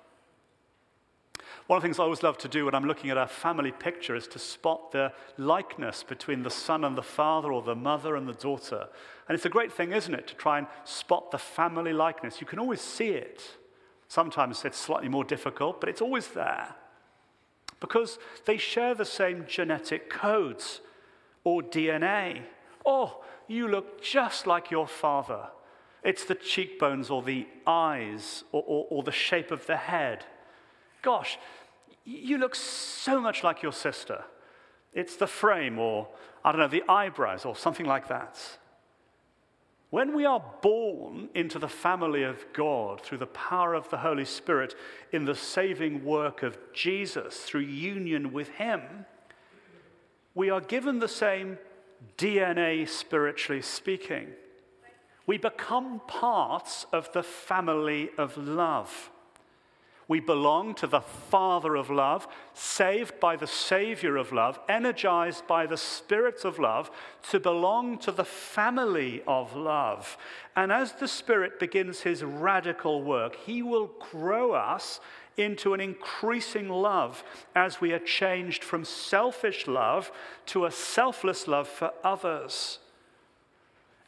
One 1.67 1.77
of 1.77 1.83
the 1.83 1.87
things 1.87 1.99
I 1.99 2.05
always 2.05 2.23
love 2.23 2.39
to 2.39 2.49
do 2.49 2.65
when 2.65 2.75
I'm 2.75 2.87
looking 2.87 3.11
at 3.11 3.17
a 3.17 3.27
family 3.27 3.71
picture 3.71 4.17
is 4.17 4.27
to 4.29 4.39
spot 4.39 4.91
the 4.93 5.13
likeness 5.39 6.03
between 6.03 6.43
the 6.43 6.51
son 6.51 6.85
and 6.85 6.97
the 6.97 7.03
father 7.03 7.53
or 7.53 7.63
the 7.63 7.77
mother 7.77 8.17
and 8.17 8.29
the 8.29 8.33
daughter. 8.33 8.89
And 9.29 9.37
it's 9.37 9.47
a 9.47 9.51
great 9.51 9.73
thing, 9.73 9.93
isn't 9.93 10.13
it, 10.13 10.27
to 10.29 10.35
try 10.35 10.59
and 10.59 10.67
spot 10.85 11.31
the 11.31 11.39
family 11.39 11.93
likeness? 11.93 12.41
You 12.41 12.47
can 12.47 12.59
always 12.59 12.81
see 12.81 13.11
it. 13.11 13.43
Sometimes 14.09 14.65
it's 14.65 14.79
slightly 14.79 15.09
more 15.09 15.23
difficult, 15.23 15.81
but 15.81 15.89
it's 15.89 16.03
always 16.03 16.29
there 16.29 16.75
because 17.81 18.19
they 18.45 18.59
share 18.59 18.95
the 18.95 19.05
same 19.05 19.47
genetic 19.49 20.11
codes 20.11 20.81
or 21.45 21.63
DNA. 21.63 22.43
Oh, 22.85 23.23
you 23.49 23.67
look 23.67 24.03
just 24.03 24.47
like 24.47 24.71
your 24.71 24.87
father. 24.87 25.49
It's 26.05 26.25
the 26.25 26.35
cheekbones 26.35 27.11
or 27.11 27.23
the 27.23 27.47
eyes 27.67 28.45
or, 28.53 28.63
or, 28.67 28.87
or, 28.91 29.03
the 29.03 29.13
shape 29.13 29.51
of 29.51 29.67
the 29.67 29.77
head. 29.77 30.25
Gosh, 31.03 31.39
you 32.05 32.39
look 32.39 32.55
so 32.55 33.21
much 33.21 33.45
like 33.45 33.63
your 33.63 33.73
sister. 33.73 34.25
It's 34.95 35.17
the 35.17 35.27
frame 35.27 35.79
or, 35.79 36.09
I 36.45 36.53
don't 36.53 36.61
know, 36.61 36.69
the 36.69 36.85
eyebrows 36.89 37.45
or 37.45 37.55
something 37.55 37.87
like 37.87 38.09
that. 38.09 38.39
When 39.91 40.15
we 40.15 40.25
are 40.25 40.43
born 40.63 41.31
into 41.35 41.59
the 41.59 41.69
family 41.69 42.23
of 42.23 42.45
God 42.53 43.01
through 43.01 43.19
the 43.19 43.27
power 43.27 43.75
of 43.75 43.91
the 43.91 43.99
Holy 43.99 44.25
Spirit 44.25 44.77
in 45.13 45.25
the 45.25 45.35
saving 45.35 46.05
work 46.05 46.45
of 46.45 46.57
Jesus 46.73 47.41
through 47.41 47.63
union 47.63 48.33
with 48.33 48.49
Him, 48.51 48.81
we 50.35 50.49
are 50.49 50.61
given 50.61 51.01
the 51.01 51.09
same 51.09 51.59
DNA 52.17 52.89
spiritually 52.89 53.63
speaking. 53.63 54.29
We 55.27 55.39
become 55.39 56.01
parts 56.07 56.87
of 56.93 57.13
the 57.13 57.25
family 57.25 58.11
of 58.17 58.37
love. 58.37 59.11
We 60.11 60.19
belong 60.19 60.75
to 60.75 60.89
the 60.89 61.03
Father 61.03 61.77
of 61.77 61.89
love, 61.89 62.27
saved 62.53 63.21
by 63.21 63.37
the 63.37 63.47
Savior 63.47 64.17
of 64.17 64.33
love, 64.33 64.59
energized 64.69 65.47
by 65.47 65.67
the 65.67 65.77
Spirit 65.77 66.45
of 66.45 66.59
love 66.59 66.91
to 67.31 67.39
belong 67.39 67.97
to 67.99 68.11
the 68.11 68.25
family 68.25 69.23
of 69.29 69.55
love. 69.55 70.19
And 70.57 70.73
as 70.73 70.95
the 70.95 71.07
Spirit 71.07 71.61
begins 71.61 72.01
his 72.01 72.25
radical 72.25 73.05
work, 73.05 73.37
he 73.37 73.63
will 73.63 73.93
grow 74.11 74.51
us 74.51 74.99
into 75.37 75.75
an 75.75 75.81
increasing 75.81 76.69
love 76.69 77.23
as 77.55 77.81
we 77.81 77.93
are 77.93 78.01
changed 78.01 78.65
from 78.65 78.85
selfish 78.85 79.69
love 79.69 80.11
to 80.47 80.65
a 80.65 80.73
selfless 80.73 81.47
love 81.47 81.69
for 81.69 81.93
others. 82.03 82.81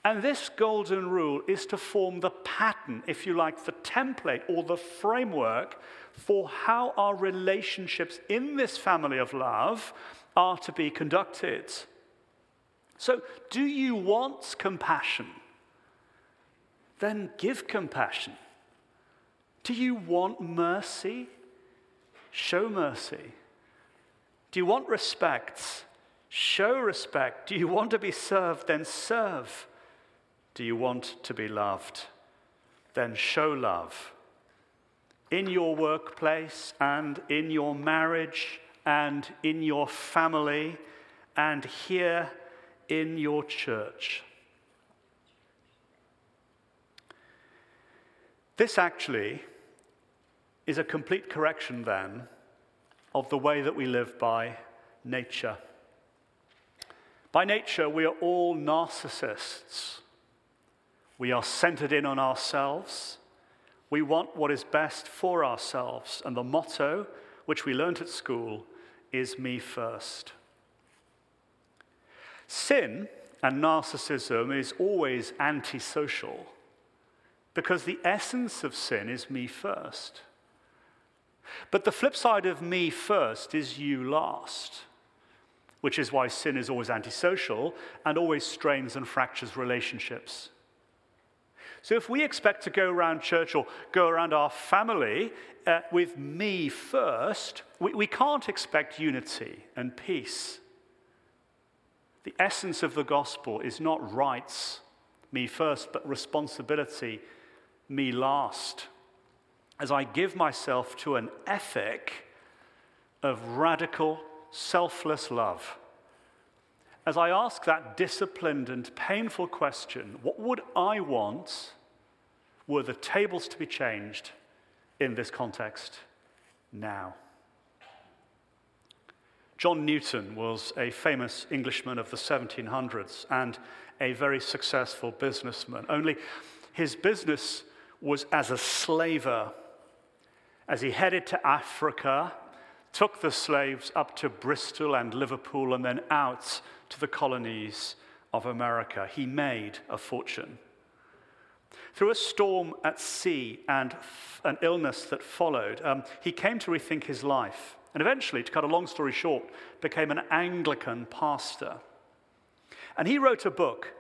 And 0.05 0.21
this 0.21 0.51
golden 0.57 1.09
rule 1.11 1.43
is 1.47 1.65
to 1.67 1.77
form 1.77 2.21
the 2.21 2.31
pattern, 2.31 3.05
if 3.07 3.25
you 3.25 3.35
like, 3.35 3.65
the 3.65 3.73
template 3.73 4.43
or 4.49 4.65
the 4.65 4.77
framework 4.77 5.81
for 6.13 6.49
how 6.49 6.93
our 6.97 7.15
relationships 7.15 8.19
in 8.29 8.57
this 8.57 8.77
family 8.77 9.19
of 9.19 9.33
love 9.33 9.93
are 10.37 10.59
to 10.59 10.73
be 10.73 10.91
conducted. 10.91 11.73
So, 12.99 13.23
do 13.51 13.63
you 13.63 13.95
want 13.95 14.57
compassion? 14.59 15.27
Then 16.99 17.31
give 17.39 17.67
compassion. 17.67 18.35
Do 19.63 19.73
you 19.75 19.95
want 19.95 20.41
mercy? 20.41 21.29
Show 22.33 22.69
mercy. 22.69 23.33
Do 24.51 24.61
you 24.61 24.67
want 24.67 24.89
respect? 24.89 25.85
Show 26.29 26.79
respect. 26.79 27.49
Do 27.49 27.55
you 27.55 27.69
want 27.69 27.91
to 27.91 27.99
be 27.99 28.11
served? 28.11 28.67
Then 28.67 28.85
serve. 28.85 29.67
Do 30.55 30.65
you 30.65 30.77
want 30.77 31.17
to 31.23 31.35
be 31.35 31.49
loved? 31.49 32.03
Then 32.95 33.15
show 33.15 33.53
love. 33.53 34.13
In 35.31 35.49
your 35.49 35.75
workplace 35.75 36.75
and 36.79 37.21
in 37.31 37.51
your 37.51 37.75
marriage 37.75 38.61
and 38.85 39.27
in 39.43 39.63
your 39.63 39.89
family 39.89 40.77
and 41.37 41.65
here 41.65 42.31
in 42.89 43.17
your 43.17 43.45
church. 43.45 44.23
This 48.59 48.77
actually 48.77 49.43
is 50.67 50.77
a 50.79 50.85
complete 50.85 51.31
correction 51.31 51.83
then 51.83 52.29
of 53.15 53.29
the 53.31 53.39
way 53.39 53.63
that 53.63 53.75
we 53.75 53.87
live 53.87 54.19
by 54.19 54.57
nature. 55.05 55.57
By 57.33 57.45
nature, 57.47 57.89
we 57.89 58.05
are 58.05 58.15
all 58.21 58.55
narcissists. 58.55 60.02
We 61.23 61.31
are 61.31 61.45
centered 61.45 61.93
in 61.93 62.05
on 62.05 62.19
ourselves. 62.19 63.19
We 63.91 64.03
want 64.03 64.37
what 64.37 64.51
is 64.51 64.65
best 64.65 65.07
for 65.07 65.45
ourselves. 65.45 66.21
And 66.25 66.37
the 66.37 66.43
motto, 66.43 67.07
which 67.47 67.65
we 67.65 67.75
learnt 67.75 68.01
at 68.01 68.09
school, 68.09 68.67
is 69.13 69.39
me 69.39 69.61
first. 69.61 70.33
Sin 72.49 73.07
and 73.41 73.63
narcissism 73.63 74.53
is 74.53 74.75
always 74.81 75.33
antisocial 75.39 76.45
because 77.55 77.85
the 77.85 78.01
essence 78.05 78.65
of 78.65 78.75
sin 78.75 79.09
is 79.09 79.31
me 79.31 79.47
first. 79.47 80.23
But 81.71 81.85
the 81.85 81.93
flip 81.93 82.17
side 82.17 82.47
of 82.47 82.61
me 82.61 82.91
first 82.91 83.55
is 83.55 83.79
you 83.79 84.11
last, 84.11 84.81
which 85.83 86.01
is 86.01 86.11
why 86.11 86.27
sin 86.27 86.57
is 86.57 86.69
always 86.69 86.91
antisocial 86.91 87.77
and 88.05 88.19
always 88.19 88.45
strains 88.45 88.97
and 88.97 89.07
fractures 89.07 89.57
relationships. 89.57 90.49
So 91.83 91.97
if 91.97 92.09
we 92.09 92.23
expect 92.23 92.63
to 92.65 92.71
go 92.71 92.89
around 92.89 93.21
church 93.21 93.55
or 93.55 93.67
go 93.91 94.09
around 94.09 94.33
our 94.33 94.51
family 94.51 95.33
uh, 95.67 95.81
with 95.91 96.17
me 96.17 96.69
first, 96.69 97.63
we, 97.79 97.93
we 97.93 98.07
can't 98.07 98.49
expect 98.49 98.99
unity 98.99 99.65
and 99.77 99.97
peace. 99.97 100.61
The 102.25 102.35
essence 102.39 102.83
of 102.83 102.95
the 102.95 103.03
gospel 103.03 103.61
is 103.61 103.81
not 103.81 104.15
rights, 104.15 104.81
me 105.33 105.47
first, 105.47 105.93
but 105.93 106.09
responsibility, 106.09 107.21
me 107.89 108.13
last 108.13 108.87
as 109.83 109.91
I 109.91 110.05
give 110.05 110.37
myself 110.37 110.97
to 110.99 111.17
an 111.17 111.29
ethic 111.45 112.27
of 113.21 113.57
radical, 113.57 114.21
selfless 114.53 115.31
love. 115.31 115.77
As 117.05 117.17
I 117.17 117.31
ask 117.31 117.65
that 117.65 117.97
disciplined 117.97 118.69
and 118.69 118.95
painful 118.95 119.49
question, 119.49 120.19
what 120.23 120.39
would 120.39 120.61
I 120.77 121.01
want 121.01 121.73
were 122.67 122.85
the 122.85 122.95
tables 122.95 123.49
to 123.49 123.59
be 123.59 123.67
changed 123.67 124.31
in 125.01 125.15
this 125.15 125.31
context 125.31 125.99
now? 126.73 127.15
John 129.59 129.85
Newton 129.85 130.37
was 130.37 130.73
a 130.77 130.91
famous 130.91 131.47
Englishman 131.51 131.99
of 131.99 132.11
the 132.11 132.17
1700s 132.17 133.27
and 133.31 133.59
a 134.01 134.13
very 134.13 134.41
successful 134.41 135.11
businessman. 135.11 135.87
Only 135.89 136.17
his 136.73 136.95
business 136.95 137.65
was 138.01 138.27
as 138.33 138.51
a 138.51 138.59
slaver 138.59 139.53
as 140.69 140.81
he 140.81 140.91
headed 140.91 141.27
to 141.29 141.47
Africa, 141.47 142.33
took 142.93 143.21
the 143.21 143.31
slaves 143.31 143.91
up 143.95 144.17
to 144.17 144.29
Bristol 144.29 144.95
and 144.95 145.13
Liverpool 145.15 145.75
and 145.75 145.85
then 145.85 146.01
out 146.11 146.61
to 146.93 147.01
the 147.01 147.09
colonies 147.09 147.97
of 148.33 148.47
America. 148.47 149.09
He 149.13 149.27
made 149.27 149.79
a 149.91 149.99
fortune. 149.99 150.59
Through 151.95 152.11
a 152.11 152.15
storm 152.15 152.75
at 152.85 153.01
sea 153.01 153.61
and 153.69 153.97
an 154.45 154.59
illness 154.63 155.05
that 155.05 155.23
followed, 155.23 155.81
um, 155.85 156.05
he 156.21 156.33
came 156.33 156.59
to 156.61 156.71
rethink 156.71 157.05
his 157.05 157.25
life 157.25 157.77
and 157.95 158.01
eventually, 158.01 158.43
to 158.43 158.53
cut 158.53 158.65
a 158.65 158.69
long 158.69 158.87
story 158.87 159.13
short, 159.13 159.45
became 159.81 160.11
an 160.11 160.23
Anglican 160.31 161.07
pastor. 161.07 161.77
And 162.97 163.07
he 163.07 163.19
wrote 163.19 163.45
a 163.45 163.51
book 163.51 163.93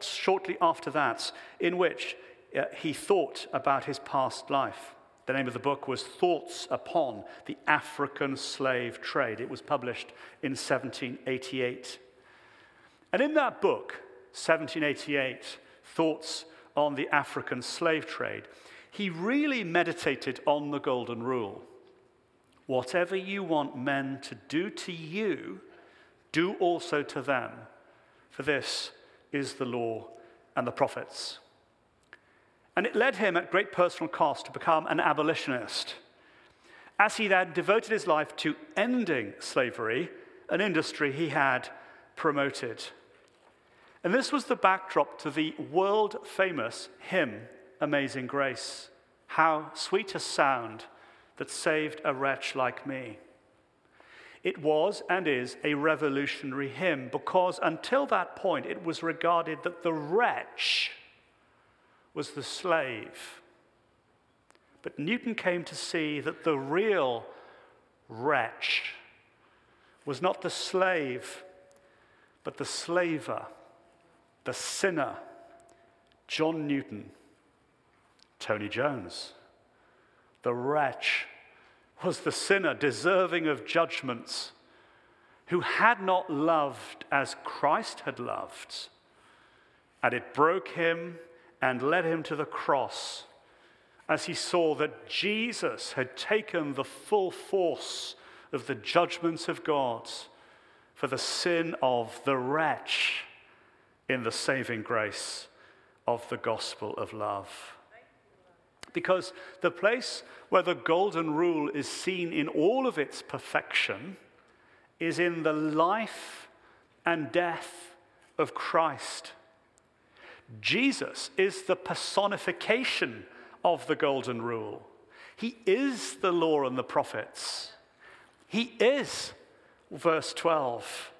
shortly 0.00 0.56
after 0.60 0.90
that 0.92 1.32
in 1.58 1.76
which 1.76 2.16
uh, 2.56 2.64
he 2.76 2.92
thought 2.92 3.46
about 3.52 3.84
his 3.84 3.98
past 4.00 4.50
life. 4.50 4.94
The 5.26 5.34
name 5.34 5.46
of 5.46 5.52
the 5.52 5.58
book 5.58 5.86
was 5.86 6.02
Thoughts 6.02 6.66
Upon 6.70 7.24
the 7.46 7.56
African 7.66 8.36
Slave 8.36 9.00
Trade. 9.00 9.40
It 9.40 9.50
was 9.50 9.60
published 9.60 10.08
in 10.42 10.52
1788. 10.52 11.98
And 13.12 13.22
in 13.22 13.34
that 13.34 13.60
book, 13.60 14.00
1788, 14.32 15.58
Thoughts 15.84 16.44
on 16.76 16.94
the 16.94 17.08
African 17.08 17.62
Slave 17.62 18.06
Trade, 18.06 18.44
he 18.90 19.10
really 19.10 19.64
meditated 19.64 20.40
on 20.46 20.70
the 20.70 20.78
Golden 20.78 21.22
Rule. 21.22 21.62
Whatever 22.66 23.16
you 23.16 23.42
want 23.42 23.76
men 23.76 24.20
to 24.22 24.36
do 24.48 24.70
to 24.70 24.92
you, 24.92 25.60
do 26.32 26.54
also 26.54 27.02
to 27.02 27.20
them, 27.20 27.50
for 28.30 28.44
this 28.44 28.92
is 29.32 29.54
the 29.54 29.64
law 29.64 30.06
and 30.56 30.66
the 30.66 30.72
prophets. 30.72 31.38
And 32.76 32.86
it 32.86 32.94
led 32.94 33.16
him 33.16 33.36
at 33.36 33.50
great 33.50 33.72
personal 33.72 34.08
cost 34.08 34.46
to 34.46 34.52
become 34.52 34.86
an 34.86 35.00
abolitionist. 35.00 35.96
As 36.98 37.16
he 37.16 37.28
then 37.28 37.52
devoted 37.52 37.90
his 37.90 38.06
life 38.06 38.36
to 38.36 38.54
ending 38.76 39.34
slavery, 39.40 40.10
an 40.48 40.60
industry 40.60 41.12
he 41.12 41.30
had 41.30 41.68
promoted. 42.14 42.84
And 44.02 44.14
this 44.14 44.32
was 44.32 44.46
the 44.46 44.56
backdrop 44.56 45.18
to 45.20 45.30
the 45.30 45.54
world 45.70 46.26
famous 46.26 46.88
hymn, 47.00 47.42
Amazing 47.80 48.26
Grace. 48.26 48.88
How 49.26 49.70
sweet 49.74 50.14
a 50.14 50.18
sound 50.18 50.86
that 51.36 51.50
saved 51.50 52.00
a 52.04 52.14
wretch 52.14 52.54
like 52.54 52.86
me. 52.86 53.18
It 54.42 54.58
was 54.58 55.02
and 55.10 55.28
is 55.28 55.56
a 55.62 55.74
revolutionary 55.74 56.70
hymn 56.70 57.10
because 57.12 57.60
until 57.62 58.06
that 58.06 58.36
point 58.36 58.64
it 58.64 58.82
was 58.82 59.02
regarded 59.02 59.58
that 59.64 59.82
the 59.82 59.92
wretch 59.92 60.92
was 62.14 62.30
the 62.30 62.42
slave. 62.42 63.40
But 64.82 64.98
Newton 64.98 65.34
came 65.34 65.62
to 65.64 65.74
see 65.74 66.20
that 66.20 66.42
the 66.42 66.58
real 66.58 67.26
wretch 68.08 68.94
was 70.06 70.22
not 70.22 70.40
the 70.40 70.50
slave, 70.50 71.44
but 72.44 72.56
the 72.56 72.64
slaver, 72.64 73.46
the 74.50 74.54
sinner, 74.54 75.14
John 76.26 76.66
Newton, 76.66 77.12
Tony 78.40 78.68
Jones. 78.68 79.34
The 80.42 80.52
wretch 80.52 81.26
was 82.02 82.18
the 82.18 82.32
sinner 82.32 82.74
deserving 82.74 83.46
of 83.46 83.64
judgments 83.64 84.50
who 85.46 85.60
had 85.60 86.02
not 86.02 86.28
loved 86.28 87.04
as 87.12 87.36
Christ 87.44 88.00
had 88.00 88.18
loved, 88.18 88.88
and 90.02 90.12
it 90.12 90.34
broke 90.34 90.70
him 90.70 91.20
and 91.62 91.80
led 91.80 92.04
him 92.04 92.24
to 92.24 92.34
the 92.34 92.44
cross 92.44 93.26
as 94.08 94.24
he 94.24 94.34
saw 94.34 94.74
that 94.74 95.08
Jesus 95.08 95.92
had 95.92 96.16
taken 96.16 96.74
the 96.74 96.82
full 96.82 97.30
force 97.30 98.16
of 98.50 98.66
the 98.66 98.74
judgments 98.74 99.46
of 99.46 99.62
God 99.62 100.10
for 100.96 101.06
the 101.06 101.18
sin 101.18 101.76
of 101.80 102.20
the 102.24 102.36
wretch 102.36 103.26
in 104.10 104.22
the 104.22 104.32
saving 104.32 104.82
grace 104.82 105.48
of 106.06 106.28
the 106.28 106.36
gospel 106.36 106.94
of 106.94 107.12
love. 107.12 107.76
Because 108.92 109.32
the 109.60 109.70
place 109.70 110.22
where 110.48 110.62
the 110.62 110.74
golden 110.74 111.34
rule 111.34 111.70
is 111.70 111.88
seen 111.88 112.32
in 112.32 112.48
all 112.48 112.86
of 112.86 112.98
its 112.98 113.22
perfection 113.22 114.16
is 114.98 115.18
in 115.18 115.42
the 115.42 115.52
life 115.52 116.48
and 117.06 117.30
death 117.30 117.94
of 118.36 118.54
Christ. 118.54 119.32
Jesus 120.60 121.30
is 121.36 121.62
the 121.62 121.76
personification 121.76 123.24
of 123.64 123.86
the 123.86 123.96
golden 123.96 124.42
rule. 124.42 124.82
He 125.36 125.56
is 125.64 126.16
the 126.16 126.32
law 126.32 126.66
and 126.66 126.76
the 126.76 126.82
prophets. 126.82 127.72
He 128.48 128.72
is, 128.80 129.32
verse 129.90 130.34
12. 130.34 131.12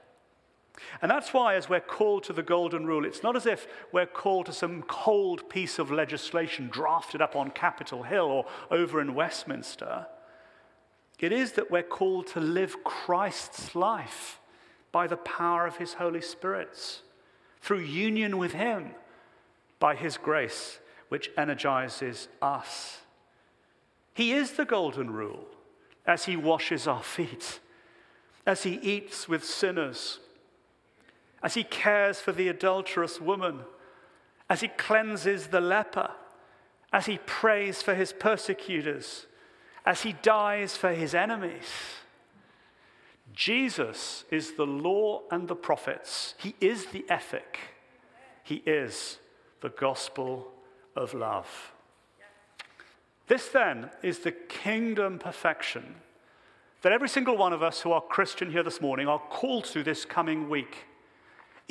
And 1.02 1.10
that's 1.10 1.32
why, 1.32 1.54
as 1.54 1.68
we're 1.68 1.80
called 1.80 2.24
to 2.24 2.32
the 2.32 2.42
Golden 2.42 2.86
Rule, 2.86 3.04
it's 3.04 3.22
not 3.22 3.36
as 3.36 3.46
if 3.46 3.66
we're 3.92 4.06
called 4.06 4.46
to 4.46 4.52
some 4.52 4.82
cold 4.82 5.48
piece 5.48 5.78
of 5.78 5.90
legislation 5.90 6.68
drafted 6.68 7.20
up 7.20 7.36
on 7.36 7.50
Capitol 7.50 8.02
Hill 8.02 8.24
or 8.24 8.46
over 8.70 9.00
in 9.00 9.14
Westminster. 9.14 10.06
It 11.18 11.32
is 11.32 11.52
that 11.52 11.70
we're 11.70 11.82
called 11.82 12.26
to 12.28 12.40
live 12.40 12.82
Christ's 12.82 13.74
life 13.74 14.40
by 14.92 15.06
the 15.06 15.18
power 15.18 15.66
of 15.66 15.76
his 15.76 15.94
Holy 15.94 16.22
Spirit, 16.22 17.02
through 17.60 17.80
union 17.80 18.38
with 18.38 18.52
him, 18.52 18.92
by 19.78 19.94
his 19.94 20.16
grace, 20.16 20.80
which 21.08 21.30
energizes 21.36 22.28
us. 22.40 22.98
He 24.14 24.32
is 24.32 24.52
the 24.52 24.64
Golden 24.64 25.10
Rule 25.10 25.46
as 26.06 26.24
he 26.24 26.36
washes 26.36 26.86
our 26.86 27.02
feet, 27.02 27.60
as 28.46 28.62
he 28.62 28.74
eats 28.74 29.28
with 29.28 29.44
sinners 29.44 30.18
as 31.42 31.54
he 31.54 31.64
cares 31.64 32.20
for 32.20 32.32
the 32.32 32.48
adulterous 32.48 33.20
woman, 33.20 33.60
as 34.48 34.60
he 34.60 34.68
cleanses 34.68 35.48
the 35.48 35.60
leper, 35.60 36.10
as 36.92 37.06
he 37.06 37.18
prays 37.18 37.82
for 37.82 37.94
his 37.94 38.12
persecutors, 38.12 39.26
as 39.86 40.02
he 40.02 40.12
dies 40.12 40.76
for 40.76 40.92
his 40.92 41.14
enemies. 41.14 41.70
Jesus 43.32 44.24
is 44.30 44.52
the 44.52 44.66
law 44.66 45.22
and 45.30 45.48
the 45.48 45.54
prophets. 45.54 46.34
He 46.38 46.54
is 46.60 46.86
the 46.86 47.04
ethic. 47.08 47.58
He 48.42 48.56
is 48.66 49.18
the 49.60 49.68
gospel 49.68 50.52
of 50.96 51.14
love. 51.14 51.72
This 53.28 53.48
then 53.48 53.90
is 54.02 54.18
the 54.18 54.32
kingdom 54.32 55.18
perfection 55.20 55.94
that 56.82 56.92
every 56.92 57.08
single 57.08 57.36
one 57.36 57.52
of 57.52 57.62
us 57.62 57.80
who 57.80 57.92
are 57.92 58.00
Christian 58.00 58.50
here 58.50 58.62
this 58.62 58.80
morning 58.80 59.06
are 59.06 59.18
called 59.18 59.66
to 59.66 59.82
this 59.82 60.04
coming 60.04 60.48
week 60.48 60.86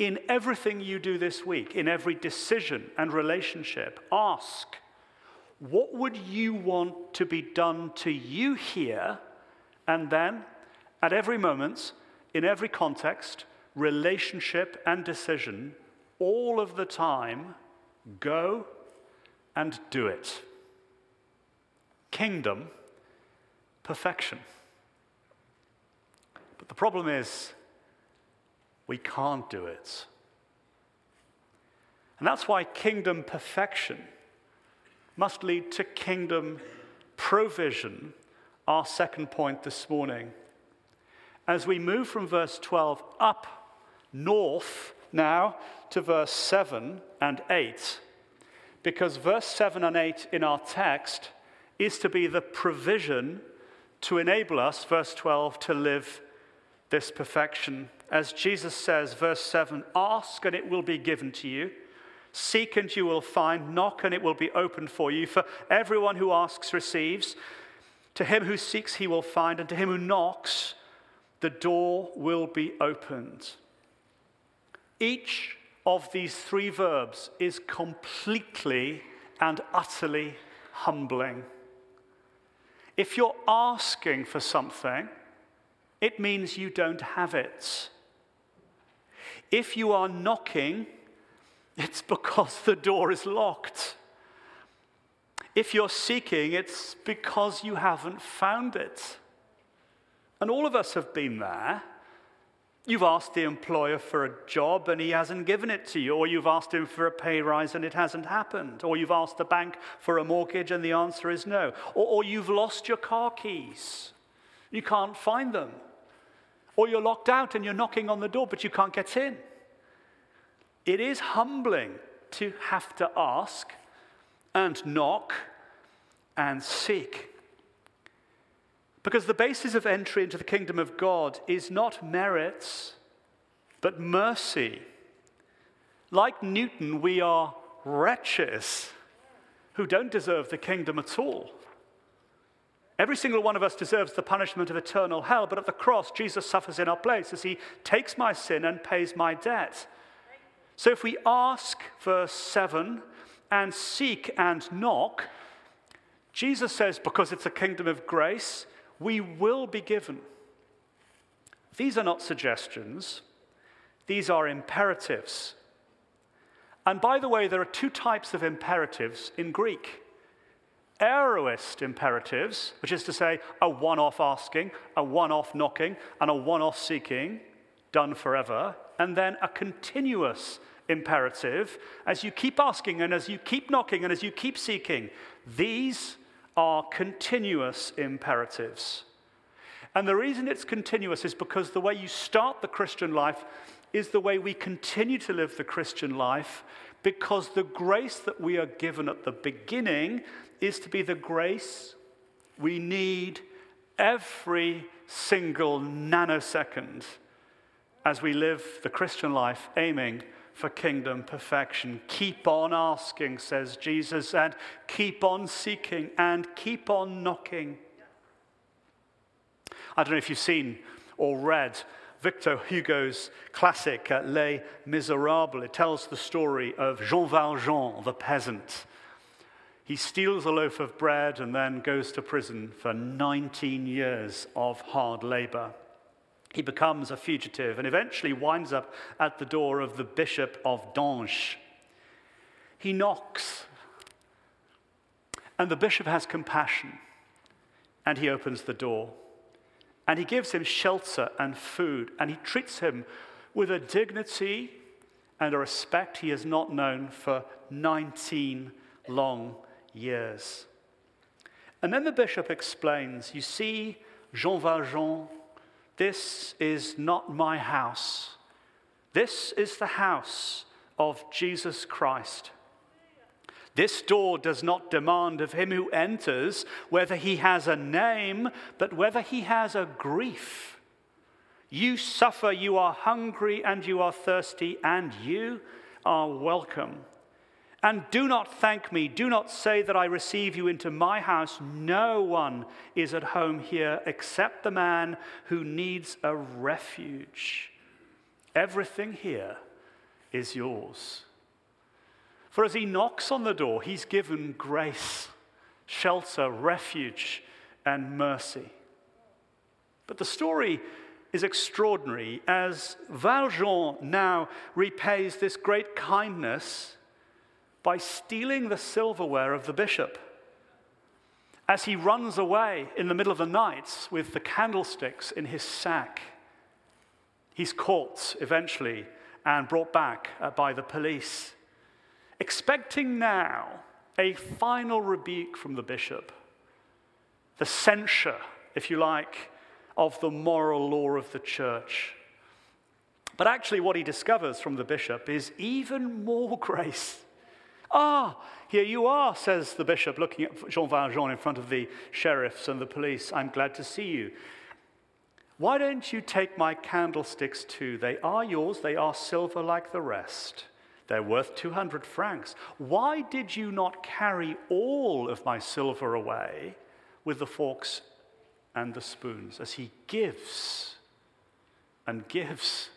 in 0.00 0.18
everything 0.30 0.80
you 0.80 0.98
do 0.98 1.18
this 1.18 1.44
week, 1.44 1.76
in 1.76 1.86
every 1.86 2.14
decision 2.14 2.90
and 2.96 3.12
relationship, 3.12 4.00
ask, 4.10 4.76
what 5.58 5.94
would 5.94 6.16
you 6.16 6.54
want 6.54 7.12
to 7.12 7.26
be 7.26 7.42
done 7.42 7.92
to 7.96 8.10
you 8.10 8.54
here? 8.54 9.18
And 9.86 10.08
then, 10.08 10.44
at 11.02 11.12
every 11.12 11.36
moment, 11.36 11.92
in 12.32 12.46
every 12.46 12.68
context, 12.68 13.44
relationship 13.74 14.82
and 14.86 15.04
decision, 15.04 15.74
all 16.18 16.60
of 16.60 16.76
the 16.76 16.86
time, 16.86 17.54
go 18.20 18.66
and 19.54 19.78
do 19.90 20.06
it. 20.06 20.40
Kingdom, 22.10 22.68
perfection. 23.82 24.38
But 26.56 26.68
the 26.68 26.74
problem 26.74 27.06
is, 27.06 27.52
we 28.90 28.98
can't 28.98 29.48
do 29.48 29.66
it. 29.66 30.04
And 32.18 32.26
that's 32.26 32.48
why 32.48 32.64
kingdom 32.64 33.22
perfection 33.22 33.98
must 35.16 35.44
lead 35.44 35.70
to 35.70 35.84
kingdom 35.84 36.58
provision, 37.16 38.14
our 38.66 38.84
second 38.84 39.30
point 39.30 39.62
this 39.62 39.88
morning. 39.88 40.32
As 41.46 41.68
we 41.68 41.78
move 41.78 42.08
from 42.08 42.26
verse 42.26 42.58
12 42.58 43.00
up 43.20 43.46
north 44.12 44.92
now 45.12 45.54
to 45.90 46.00
verse 46.00 46.32
7 46.32 47.00
and 47.20 47.42
8, 47.48 48.00
because 48.82 49.18
verse 49.18 49.46
7 49.46 49.84
and 49.84 49.96
8 49.96 50.26
in 50.32 50.42
our 50.42 50.58
text 50.58 51.30
is 51.78 51.96
to 52.00 52.08
be 52.08 52.26
the 52.26 52.40
provision 52.40 53.40
to 54.00 54.18
enable 54.18 54.58
us, 54.58 54.82
verse 54.82 55.14
12, 55.14 55.60
to 55.60 55.74
live 55.74 56.20
this 56.90 57.12
perfection 57.12 57.88
as 58.10 58.32
Jesus 58.32 58.74
says, 58.74 59.14
verse 59.14 59.40
7 59.40 59.84
Ask 59.94 60.44
and 60.44 60.54
it 60.54 60.68
will 60.68 60.82
be 60.82 60.98
given 60.98 61.30
to 61.32 61.48
you. 61.48 61.70
Seek 62.32 62.76
and 62.76 62.94
you 62.94 63.06
will 63.06 63.20
find. 63.20 63.74
Knock 63.74 64.04
and 64.04 64.14
it 64.14 64.22
will 64.22 64.34
be 64.34 64.50
opened 64.50 64.90
for 64.90 65.10
you. 65.10 65.26
For 65.26 65.44
everyone 65.70 66.16
who 66.16 66.32
asks 66.32 66.72
receives. 66.72 67.36
To 68.16 68.24
him 68.24 68.44
who 68.44 68.56
seeks, 68.56 68.96
he 68.96 69.06
will 69.06 69.22
find. 69.22 69.60
And 69.60 69.68
to 69.68 69.76
him 69.76 69.88
who 69.88 69.98
knocks, 69.98 70.74
the 71.40 71.50
door 71.50 72.10
will 72.16 72.46
be 72.46 72.72
opened. 72.80 73.50
Each 74.98 75.56
of 75.86 76.10
these 76.12 76.36
three 76.36 76.68
verbs 76.68 77.30
is 77.38 77.60
completely 77.66 79.02
and 79.40 79.60
utterly 79.72 80.34
humbling. 80.72 81.44
If 82.96 83.16
you're 83.16 83.36
asking 83.48 84.26
for 84.26 84.40
something, 84.40 85.08
it 86.00 86.20
means 86.20 86.58
you 86.58 86.70
don't 86.70 87.00
have 87.00 87.34
it. 87.34 87.88
If 89.50 89.76
you 89.76 89.92
are 89.92 90.08
knocking, 90.08 90.86
it's 91.76 92.02
because 92.02 92.62
the 92.62 92.76
door 92.76 93.10
is 93.10 93.26
locked. 93.26 93.96
If 95.54 95.74
you're 95.74 95.88
seeking, 95.88 96.52
it's 96.52 96.94
because 97.04 97.64
you 97.64 97.74
haven't 97.74 98.22
found 98.22 98.76
it. 98.76 99.18
And 100.40 100.50
all 100.50 100.66
of 100.66 100.74
us 100.74 100.94
have 100.94 101.12
been 101.12 101.38
there. 101.38 101.82
You've 102.86 103.02
asked 103.02 103.34
the 103.34 103.42
employer 103.42 103.98
for 103.98 104.24
a 104.24 104.32
job 104.46 104.88
and 104.88 105.00
he 105.00 105.10
hasn't 105.10 105.46
given 105.46 105.70
it 105.70 105.86
to 105.88 106.00
you, 106.00 106.14
or 106.14 106.26
you've 106.26 106.46
asked 106.46 106.72
him 106.72 106.86
for 106.86 107.06
a 107.06 107.10
pay 107.10 107.42
rise 107.42 107.74
and 107.74 107.84
it 107.84 107.94
hasn't 107.94 108.26
happened, 108.26 108.82
or 108.84 108.96
you've 108.96 109.10
asked 109.10 109.36
the 109.38 109.44
bank 109.44 109.76
for 109.98 110.18
a 110.18 110.24
mortgage 110.24 110.70
and 110.70 110.82
the 110.84 110.92
answer 110.92 111.30
is 111.30 111.46
no, 111.46 111.72
or, 111.94 112.06
or 112.06 112.24
you've 112.24 112.48
lost 112.48 112.88
your 112.88 112.96
car 112.96 113.30
keys. 113.30 114.12
You 114.70 114.82
can't 114.82 115.16
find 115.16 115.52
them. 115.52 115.70
Or 116.80 116.88
you're 116.88 117.02
locked 117.02 117.28
out 117.28 117.54
and 117.54 117.62
you're 117.62 117.74
knocking 117.74 118.08
on 118.08 118.20
the 118.20 118.28
door, 118.28 118.46
but 118.46 118.64
you 118.64 118.70
can't 118.70 118.94
get 118.94 119.14
in. 119.14 119.36
It 120.86 120.98
is 120.98 121.20
humbling 121.20 121.96
to 122.30 122.54
have 122.70 122.96
to 122.96 123.10
ask 123.14 123.74
and 124.54 124.82
knock 124.86 125.34
and 126.38 126.62
seek. 126.62 127.34
Because 129.02 129.26
the 129.26 129.34
basis 129.34 129.74
of 129.74 129.84
entry 129.84 130.22
into 130.22 130.38
the 130.38 130.42
kingdom 130.42 130.78
of 130.78 130.96
God 130.96 131.38
is 131.46 131.70
not 131.70 132.02
merits, 132.02 132.94
but 133.82 134.00
mercy. 134.00 134.80
Like 136.10 136.42
Newton, 136.42 137.02
we 137.02 137.20
are 137.20 137.54
wretches 137.84 138.88
who 139.74 139.86
don't 139.86 140.10
deserve 140.10 140.48
the 140.48 140.56
kingdom 140.56 140.98
at 140.98 141.18
all. 141.18 141.50
Every 143.00 143.16
single 143.16 143.42
one 143.42 143.56
of 143.56 143.62
us 143.62 143.74
deserves 143.74 144.12
the 144.12 144.22
punishment 144.22 144.68
of 144.68 144.76
eternal 144.76 145.22
hell, 145.22 145.46
but 145.46 145.58
at 145.58 145.64
the 145.64 145.72
cross, 145.72 146.10
Jesus 146.10 146.44
suffers 146.44 146.78
in 146.78 146.86
our 146.86 146.98
place 146.98 147.32
as 147.32 147.42
he 147.42 147.56
takes 147.82 148.18
my 148.18 148.34
sin 148.34 148.62
and 148.62 148.84
pays 148.84 149.16
my 149.16 149.32
debt. 149.32 149.86
So 150.76 150.90
if 150.90 151.02
we 151.02 151.16
ask, 151.24 151.80
verse 152.02 152.32
7, 152.32 153.00
and 153.50 153.72
seek 153.72 154.30
and 154.36 154.70
knock, 154.70 155.24
Jesus 156.34 156.72
says, 156.72 156.98
because 156.98 157.32
it's 157.32 157.46
a 157.46 157.50
kingdom 157.50 157.86
of 157.86 158.06
grace, 158.06 158.66
we 158.98 159.18
will 159.18 159.66
be 159.66 159.80
given. 159.80 160.18
These 161.78 161.96
are 161.96 162.04
not 162.04 162.20
suggestions, 162.20 163.22
these 164.08 164.28
are 164.28 164.46
imperatives. 164.46 165.54
And 166.84 167.00
by 167.00 167.18
the 167.18 167.30
way, 167.30 167.48
there 167.48 167.62
are 167.62 167.64
two 167.64 167.88
types 167.88 168.34
of 168.34 168.42
imperatives 168.42 169.32
in 169.38 169.52
Greek 169.52 170.02
aorist 171.00 171.82
imperatives, 171.82 172.72
which 172.82 172.92
is 172.92 173.02
to 173.04 173.12
say, 173.12 173.38
a 173.60 173.68
one 173.68 173.98
off 173.98 174.20
asking, 174.20 174.70
a 174.96 175.02
one 175.02 175.32
off 175.32 175.54
knocking, 175.54 175.96
and 176.20 176.30
a 176.30 176.34
one 176.34 176.62
off 176.62 176.78
seeking, 176.78 177.40
done 177.92 178.14
forever, 178.14 178.76
and 178.98 179.16
then 179.16 179.36
a 179.42 179.48
continuous 179.48 180.60
imperative 180.88 181.78
as 182.06 182.24
you 182.24 182.30
keep 182.30 182.58
asking 182.60 183.00
and 183.00 183.14
as 183.14 183.28
you 183.28 183.38
keep 183.38 183.70
knocking 183.70 184.04
and 184.04 184.12
as 184.12 184.22
you 184.22 184.30
keep 184.30 184.58
seeking. 184.58 185.08
These 185.56 186.16
are 186.56 186.82
continuous 186.88 187.92
imperatives. 187.96 189.04
And 189.94 190.06
the 190.06 190.16
reason 190.16 190.46
it's 190.46 190.64
continuous 190.64 191.24
is 191.24 191.34
because 191.34 191.70
the 191.70 191.80
way 191.80 191.94
you 191.94 192.06
start 192.06 192.60
the 192.60 192.68
Christian 192.68 193.12
life 193.12 193.44
is 193.92 194.08
the 194.08 194.20
way 194.20 194.38
we 194.38 194.54
continue 194.54 195.18
to 195.18 195.32
live 195.32 195.56
the 195.56 195.64
Christian 195.64 196.16
life 196.16 196.64
because 197.02 197.50
the 197.50 197.62
grace 197.62 198.18
that 198.18 198.40
we 198.40 198.58
are 198.58 198.66
given 198.66 199.08
at 199.08 199.24
the 199.24 199.32
beginning 199.32 200.22
is 200.60 200.78
to 200.80 200.88
be 200.88 201.02
the 201.02 201.14
grace 201.14 201.94
we 202.58 202.78
need 202.78 203.40
every 203.98 204.84
single 205.06 205.80
nanosecond 205.80 207.04
as 208.04 208.22
we 208.22 208.32
live 208.32 208.62
the 208.82 208.90
Christian 208.90 209.32
life 209.32 209.68
aiming 209.76 210.22
for 210.52 210.68
kingdom 210.68 211.22
perfection. 211.22 212.00
Keep 212.06 212.46
on 212.46 212.72
asking, 212.72 213.38
says 213.38 213.76
Jesus, 213.76 214.34
and 214.34 214.54
keep 214.86 215.24
on 215.24 215.46
seeking 215.46 216.10
and 216.18 216.46
keep 216.54 216.90
on 216.90 217.22
knocking. 217.22 217.78
I 219.96 220.04
don't 220.04 220.12
know 220.12 220.18
if 220.18 220.28
you've 220.28 220.38
seen 220.38 220.78
or 221.16 221.38
read 221.38 221.78
Victor 222.22 222.60
Hugo's 222.68 223.30
classic, 223.52 224.10
uh, 224.10 224.22
Les 224.24 224.62
Miserables. 224.86 225.64
It 225.64 225.72
tells 225.72 226.06
the 226.06 226.16
story 226.16 226.74
of 226.76 227.00
Jean 227.00 227.28
Valjean, 227.28 228.04
the 228.04 228.12
peasant 228.12 228.84
He 229.84 229.96
steals 229.96 230.44
a 230.44 230.50
loaf 230.50 230.78
of 230.78 230.98
bread 230.98 231.40
and 231.40 231.54
then 231.54 231.80
goes 231.80 232.12
to 232.12 232.22
prison 232.22 232.72
for 232.78 232.92
19 232.92 233.86
years 233.86 234.46
of 234.54 234.80
hard 234.82 235.24
labor. 235.24 235.72
He 236.52 236.62
becomes 236.62 237.10
a 237.10 237.16
fugitive 237.16 237.78
and 237.78 237.86
eventually 237.86 238.32
winds 238.32 238.72
up 238.72 238.92
at 239.18 239.38
the 239.38 239.44
door 239.44 239.80
of 239.80 239.96
the 239.96 240.04
Bishop 240.04 240.60
of 240.64 240.94
Digne. 240.94 241.58
He 242.78 242.92
knocks, 242.92 243.66
and 245.58 245.70
the 245.70 245.76
bishop 245.76 246.06
has 246.06 246.24
compassion, 246.24 246.98
and 248.06 248.16
he 248.16 248.28
opens 248.28 248.62
the 248.62 248.72
door. 248.72 249.10
And 250.10 250.18
he 250.18 250.24
gives 250.24 250.50
him 250.50 250.64
shelter 250.64 251.28
and 251.38 251.56
food, 251.56 252.10
and 252.18 252.30
he 252.30 252.36
treats 252.42 252.80
him 252.80 253.04
with 253.54 253.70
a 253.70 253.78
dignity 253.78 254.72
and 255.38 255.54
a 255.54 255.58
respect 255.58 256.18
he 256.18 256.30
has 256.30 256.44
not 256.44 256.74
known 256.74 257.10
for 257.10 257.44
19 257.70 258.72
long 259.06 259.54
years. 259.94 260.66
And 261.80 261.94
then 261.94 262.02
the 262.02 262.10
bishop 262.10 262.50
explains 262.50 263.36
You 263.36 263.40
see, 263.40 263.98
Jean 264.34 264.60
Valjean, 264.60 265.28
this 265.96 266.56
is 266.58 266.98
not 266.98 267.32
my 267.32 267.56
house. 267.56 268.30
This 269.12 269.52
is 269.52 269.76
the 269.76 269.86
house 269.86 270.64
of 270.98 271.22
Jesus 271.30 271.84
Christ. 271.84 272.50
This 273.74 274.02
door 274.02 274.38
does 274.38 274.62
not 274.62 274.90
demand 274.90 275.40
of 275.40 275.52
him 275.52 275.70
who 275.70 275.90
enters 275.90 276.64
whether 276.88 277.16
he 277.16 277.36
has 277.36 277.68
a 277.68 277.76
name, 277.76 278.50
but 278.78 278.92
whether 278.92 279.20
he 279.20 279.42
has 279.42 279.74
a 279.74 279.88
grief. 279.98 280.78
You 281.68 281.96
suffer, 281.96 282.50
you 282.50 282.76
are 282.76 282.92
hungry, 282.92 283.64
and 283.64 283.86
you 283.86 284.02
are 284.02 284.12
thirsty, 284.12 284.76
and 284.82 285.14
you 285.22 285.60
are 286.04 286.28
welcome. 286.28 287.04
And 287.82 288.04
do 288.10 288.28
not 288.28 288.52
thank 288.60 288.92
me. 288.92 289.08
Do 289.08 289.30
not 289.30 289.50
say 289.50 289.80
that 289.82 289.96
I 289.96 290.04
receive 290.04 290.56
you 290.56 290.68
into 290.68 290.90
my 290.90 291.20
house. 291.20 291.60
No 291.62 292.22
one 292.22 292.66
is 292.94 293.14
at 293.14 293.22
home 293.22 293.60
here 293.60 294.00
except 294.04 294.64
the 294.64 294.70
man 294.70 295.16
who 295.46 295.64
needs 295.64 296.18
a 296.22 296.36
refuge. 296.36 297.70
Everything 298.54 299.12
here 299.12 299.56
is 300.32 300.54
yours. 300.54 301.24
For 302.50 302.64
as 302.64 302.74
he 302.74 302.84
knocks 302.84 303.30
on 303.30 303.44
the 303.44 303.54
door, 303.54 303.80
he's 303.80 304.04
given 304.04 304.54
grace, 304.58 305.28
shelter, 305.86 306.50
refuge, 306.50 307.42
and 307.86 308.18
mercy. 308.18 308.70
But 310.06 310.18
the 310.18 310.24
story 310.24 310.80
is 311.32 311.44
extraordinary 311.44 312.42
as 312.48 312.96
Valjean 313.08 313.96
now 314.02 314.48
repays 314.74 315.36
this 315.36 315.56
great 315.56 315.94
kindness 315.94 316.96
by 317.82 317.96
stealing 317.96 318.68
the 318.68 318.76
silverware 318.76 319.54
of 319.54 319.66
the 319.66 319.72
bishop. 319.72 320.18
As 321.68 321.84
he 321.84 321.94
runs 321.94 322.36
away 322.36 322.88
in 322.96 323.06
the 323.06 323.14
middle 323.14 323.30
of 323.30 323.38
the 323.38 323.46
night 323.46 324.08
with 324.10 324.32
the 324.32 324.40
candlesticks 324.40 325.30
in 325.30 325.44
his 325.44 325.62
sack, 325.62 326.20
he's 327.54 327.72
caught 327.72 328.34
eventually 328.40 329.06
and 329.46 329.68
brought 329.68 329.92
back 329.92 330.30
uh, 330.40 330.50
by 330.50 330.72
the 330.72 330.82
police, 330.82 331.52
expecting 332.40 333.18
now 333.18 333.68
a 334.18 334.32
final 334.34 335.00
rebuke 335.00 335.56
from 335.56 335.74
the 335.74 335.82
bishop, 335.82 336.32
the 337.58 337.66
censure, 337.66 338.40
if 338.74 338.90
you 338.90 338.98
like, 338.98 339.50
of 339.96 340.18
the 340.20 340.30
moral 340.30 340.90
law 340.90 341.10
of 341.10 341.30
the 341.32 341.38
church. 341.38 342.14
But 343.36 343.46
actually, 343.46 343.80
what 343.80 343.96
he 343.96 344.02
discovers 344.02 344.60
from 344.60 344.76
the 344.76 344.84
bishop 344.84 345.28
is 345.28 345.52
even 345.58 346.24
more 346.24 346.58
grace 346.60 347.20
Ah, 347.92 348.36
here 348.68 348.84
you 348.84 349.06
are, 349.06 349.34
says 349.34 349.74
the 349.74 349.84
bishop, 349.84 350.16
looking 350.18 350.44
at 350.44 350.68
Jean 350.68 350.88
Valjean 350.88 351.30
in 351.30 351.36
front 351.36 351.58
of 351.58 351.68
the 351.68 351.88
sheriffs 352.12 352.68
and 352.68 352.80
the 352.80 352.86
police. 352.86 353.32
I'm 353.32 353.48
glad 353.48 353.74
to 353.76 353.84
see 353.84 354.06
you. 354.06 354.30
Why 355.58 355.76
don't 355.76 356.12
you 356.12 356.20
take 356.20 356.56
my 356.56 356.74
candlesticks 356.74 357.64
too? 357.64 357.98
They 357.98 358.18
are 358.18 358.44
yours, 358.44 358.80
they 358.80 358.96
are 358.96 359.12
silver 359.12 359.62
like 359.62 359.92
the 359.92 360.00
rest. 360.00 360.64
They're 361.10 361.24
worth 361.24 361.56
200 361.56 362.06
francs. 362.06 362.54
Why 362.78 363.22
did 363.22 363.56
you 363.56 363.72
not 363.72 364.04
carry 364.04 364.56
all 364.68 365.28
of 365.28 365.44
my 365.44 365.58
silver 365.58 366.14
away 366.14 366.76
with 367.24 367.40
the 367.40 367.48
forks 367.48 368.02
and 368.76 368.94
the 368.94 369.00
spoons? 369.00 369.58
As 369.58 369.72
he 369.72 369.90
gives 370.06 370.94
and 372.06 372.28
gives 372.28 372.90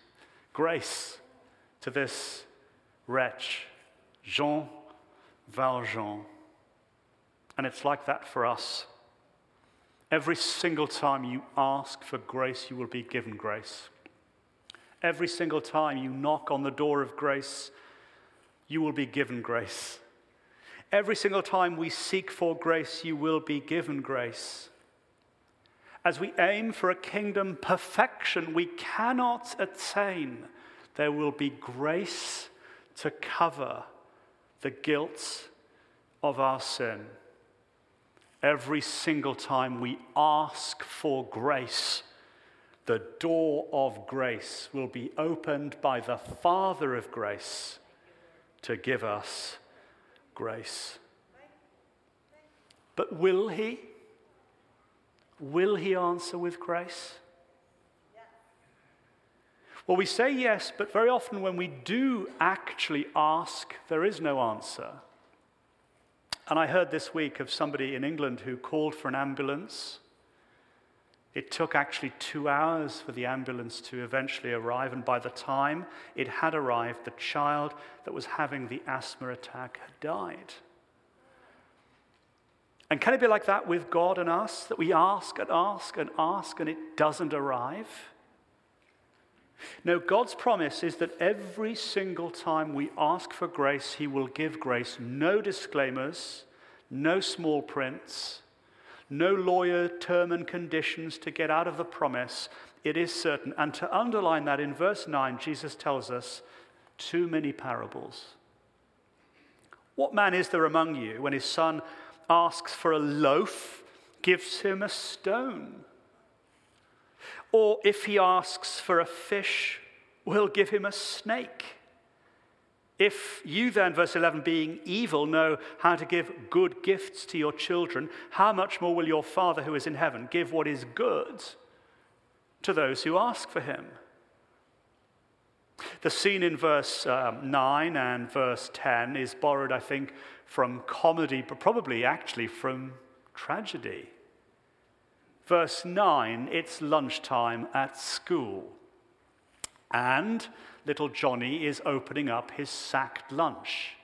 grace 0.54 1.18
to 1.82 1.90
this 1.90 2.44
wretch, 3.08 3.66
Jean 4.24 4.68
Valjean. 5.52 6.22
And 7.58 7.66
it's 7.66 7.84
like 7.84 8.06
that 8.06 8.28
for 8.28 8.46
us. 8.46 8.86
Every 10.12 10.36
single 10.36 10.88
time 10.88 11.24
you 11.24 11.42
ask 11.58 12.04
for 12.04 12.20
grace, 12.20 12.68
you 12.70 12.76
will 12.76 12.86
be 12.86 13.02
given 13.02 13.36
grace. 13.38 13.90
Every 15.02 15.28
single 15.28 15.62
time 15.62 15.98
you 15.98 16.12
knock 16.12 16.52
on 16.52 16.62
the 16.62 16.70
door 16.70 17.02
of 17.02 17.18
grace, 17.18 17.72
you 18.74 18.82
will 18.82 18.92
be 18.92 19.06
given 19.06 19.44
grace. 19.44 20.00
Every 20.92 21.16
single 21.16 21.44
time 21.44 21.78
we 21.78 21.90
seek 21.90 22.32
for 22.32 22.56
grace, 22.56 23.06
you 23.06 23.16
will 23.16 23.40
be 23.40 23.60
given 23.60 24.02
grace. 24.02 24.70
As 26.04 26.20
we 26.20 26.34
aim 26.40 26.72
for 26.72 26.90
a 26.90 26.96
kingdom 26.96 27.56
perfection 27.62 28.56
we 28.56 28.66
cannot 28.66 29.56
attain, 29.60 30.46
there 30.96 31.12
will 31.12 31.32
be 31.32 31.52
grace 31.52 32.50
to 32.98 33.12
cover 33.12 33.84
the 34.62 34.72
guilt 34.72 35.50
of 36.24 36.40
our 36.40 36.60
sin. 36.60 37.06
Every 38.42 38.82
single 38.82 39.36
time 39.36 39.82
we 39.82 40.00
ask 40.16 40.82
for 40.84 41.26
grace, 41.26 42.02
the 42.88 43.04
door 43.20 43.68
of 43.72 44.08
grace 44.08 44.68
will 44.74 44.88
be 44.88 45.12
opened 45.16 45.78
by 45.82 46.00
the 46.00 46.18
Father 46.18 46.96
of 46.96 47.12
grace 47.12 47.78
to 48.64 48.76
give 48.76 49.04
us 49.04 49.58
grace. 50.36 51.00
But 52.96 53.18
will 53.18 53.48
He? 53.48 53.80
Will 55.40 55.76
He 55.76 55.96
answer 55.96 56.38
with 56.38 56.60
grace? 56.60 57.16
Well, 59.86 59.98
we 59.98 60.06
say 60.06 60.32
yes, 60.32 60.72
but 60.78 60.94
very 60.94 61.10
often 61.10 61.42
when 61.42 61.58
we 61.58 61.68
do 61.68 62.30
actually 62.40 63.06
ask, 63.16 63.76
there 63.90 64.06
is 64.06 64.22
no 64.22 64.40
answer. 64.40 64.92
And 66.48 66.58
I 66.58 66.68
heard 66.68 66.90
this 66.90 67.14
week 67.14 67.42
of 67.42 67.52
somebody 67.52 67.94
in 67.94 68.06
England 68.06 68.42
who 68.42 68.56
called 68.56 68.96
for 68.96 69.10
an 69.10 69.16
ambulance. 69.16 70.00
It 71.34 71.50
took 71.50 71.74
actually 71.74 72.14
two 72.20 72.48
hours 72.48 73.02
for 73.02 73.12
the 73.12 73.26
ambulance 73.26 73.82
to 73.82 74.04
eventually 74.04 74.54
arrive, 74.54 74.94
and 74.94 75.04
by 75.04 75.18
the 75.18 75.32
time 75.32 75.88
it 76.16 76.28
had 76.28 76.54
arrived, 76.54 77.06
the 77.06 77.12
child 77.12 77.74
that 78.06 78.14
was 78.14 78.26
having 78.26 78.68
the 78.68 78.84
asthma 78.86 79.30
attack 79.30 79.80
had 79.82 80.00
died. 80.00 80.54
And 82.92 83.02
can 83.02 83.16
it 83.16 83.20
be 83.20 83.26
like 83.26 83.46
that 83.46 83.68
with 83.68 83.90
God 83.90 84.20
and 84.20 84.30
us, 84.30 84.66
that 84.66 84.78
we 84.78 84.94
ask 84.94 85.40
and 85.40 85.50
ask 85.50 85.98
and 85.98 86.12
ask 86.20 86.60
and 86.60 86.70
it 86.70 86.96
doesn't 86.96 87.34
arrive? 87.34 87.88
No, 89.84 89.98
God's 89.98 90.36
promise 90.36 90.84
is 90.84 90.98
that 90.98 91.20
every 91.20 91.74
single 91.74 92.30
time 92.30 92.76
we 92.76 92.92
ask 92.96 93.34
for 93.34 93.48
grace, 93.48 93.94
He 93.94 94.06
will 94.06 94.28
give 94.28 94.60
grace. 94.60 94.98
No 95.00 95.42
disclaimers, 95.42 96.44
no 96.92 97.20
small 97.20 97.64
prints, 97.64 98.43
no 99.10 99.34
lawyer 99.34 99.88
term 99.88 100.32
and 100.32 100.48
conditions 100.48 101.18
to 101.20 101.32
get 101.32 101.52
out 101.52 101.68
of 101.68 101.78
the 101.78 101.86
promise. 101.86 102.50
It 102.84 102.98
is 102.98 103.14
certain. 103.14 103.54
And 103.58 103.74
to 103.76 103.96
underline 103.96 104.46
that, 104.46 104.60
in 104.60 104.74
verse 104.74 105.08
9, 105.08 105.38
Jesus 105.40 105.76
tells 105.76 106.10
us 106.10 106.42
too 106.98 107.28
many 107.28 107.52
parables. 107.52 108.36
What 109.96 110.14
man 110.14 110.34
is 110.34 110.50
there 110.50 110.66
among 110.66 110.96
you 110.96 111.22
when 111.22 111.34
his 111.34 111.46
son 111.46 111.82
asks 112.30 112.74
for 112.74 112.92
a 112.92 113.00
loaf, 113.00 113.84
gives 114.22 114.62
him 114.62 114.82
a 114.82 114.90
stone? 114.90 115.86
Or 117.52 117.78
if 117.84 118.06
he 118.06 118.18
asks 118.18 118.80
for 118.80 119.00
a 119.00 119.06
fish, 119.06 119.80
we'll 120.26 120.48
give 120.48 120.70
him 120.70 120.86
a 120.86 120.92
snake. 120.92 121.76
If 123.04 123.42
you 123.44 123.70
then, 123.70 123.94
verse 123.94 124.16
11, 124.16 124.44
being 124.46 124.80
evil, 124.86 125.26
know 125.26 125.58
how 125.80 125.98
to 125.98 126.06
give 126.06 126.32
good 126.50 126.82
gifts 126.84 127.26
to 127.26 127.38
your 127.38 127.52
children, 127.52 128.10
how 128.30 128.54
much 128.54 128.80
more 128.80 128.96
will 128.96 129.06
your 129.06 129.24
Father 129.24 129.62
who 129.64 129.76
is 129.76 129.86
in 129.86 129.96
heaven 129.96 130.30
give 130.32 130.54
what 130.54 130.68
is 130.70 130.86
good 130.96 131.44
to 132.62 132.72
those 132.72 133.04
who 133.04 133.18
ask 133.18 133.50
for 133.50 133.60
him? 133.60 133.88
The 136.00 136.10
scene 136.10 136.44
in 136.44 136.56
verse 136.56 137.06
um, 137.06 137.52
9 137.52 137.98
and 137.98 138.32
verse 138.32 138.72
10 138.74 139.18
is 139.18 139.36
borrowed, 139.36 139.74
I 139.74 139.80
think, 139.80 140.14
from 140.46 140.82
comedy, 140.88 141.44
but 141.46 141.60
probably 141.60 142.06
actually 142.06 142.48
from 142.48 142.94
tragedy. 143.36 144.12
Verse 145.46 145.84
9, 145.84 146.48
it's 146.54 146.82
lunchtime 146.82 147.68
at 147.74 147.98
school. 147.98 148.72
And 149.94 150.46
little 150.86 151.08
Johnny 151.08 151.66
is 151.66 151.82
opening 151.86 152.28
up 152.28 152.52
his 152.52 152.70
sacked 152.70 153.32
lunch. 153.32 153.96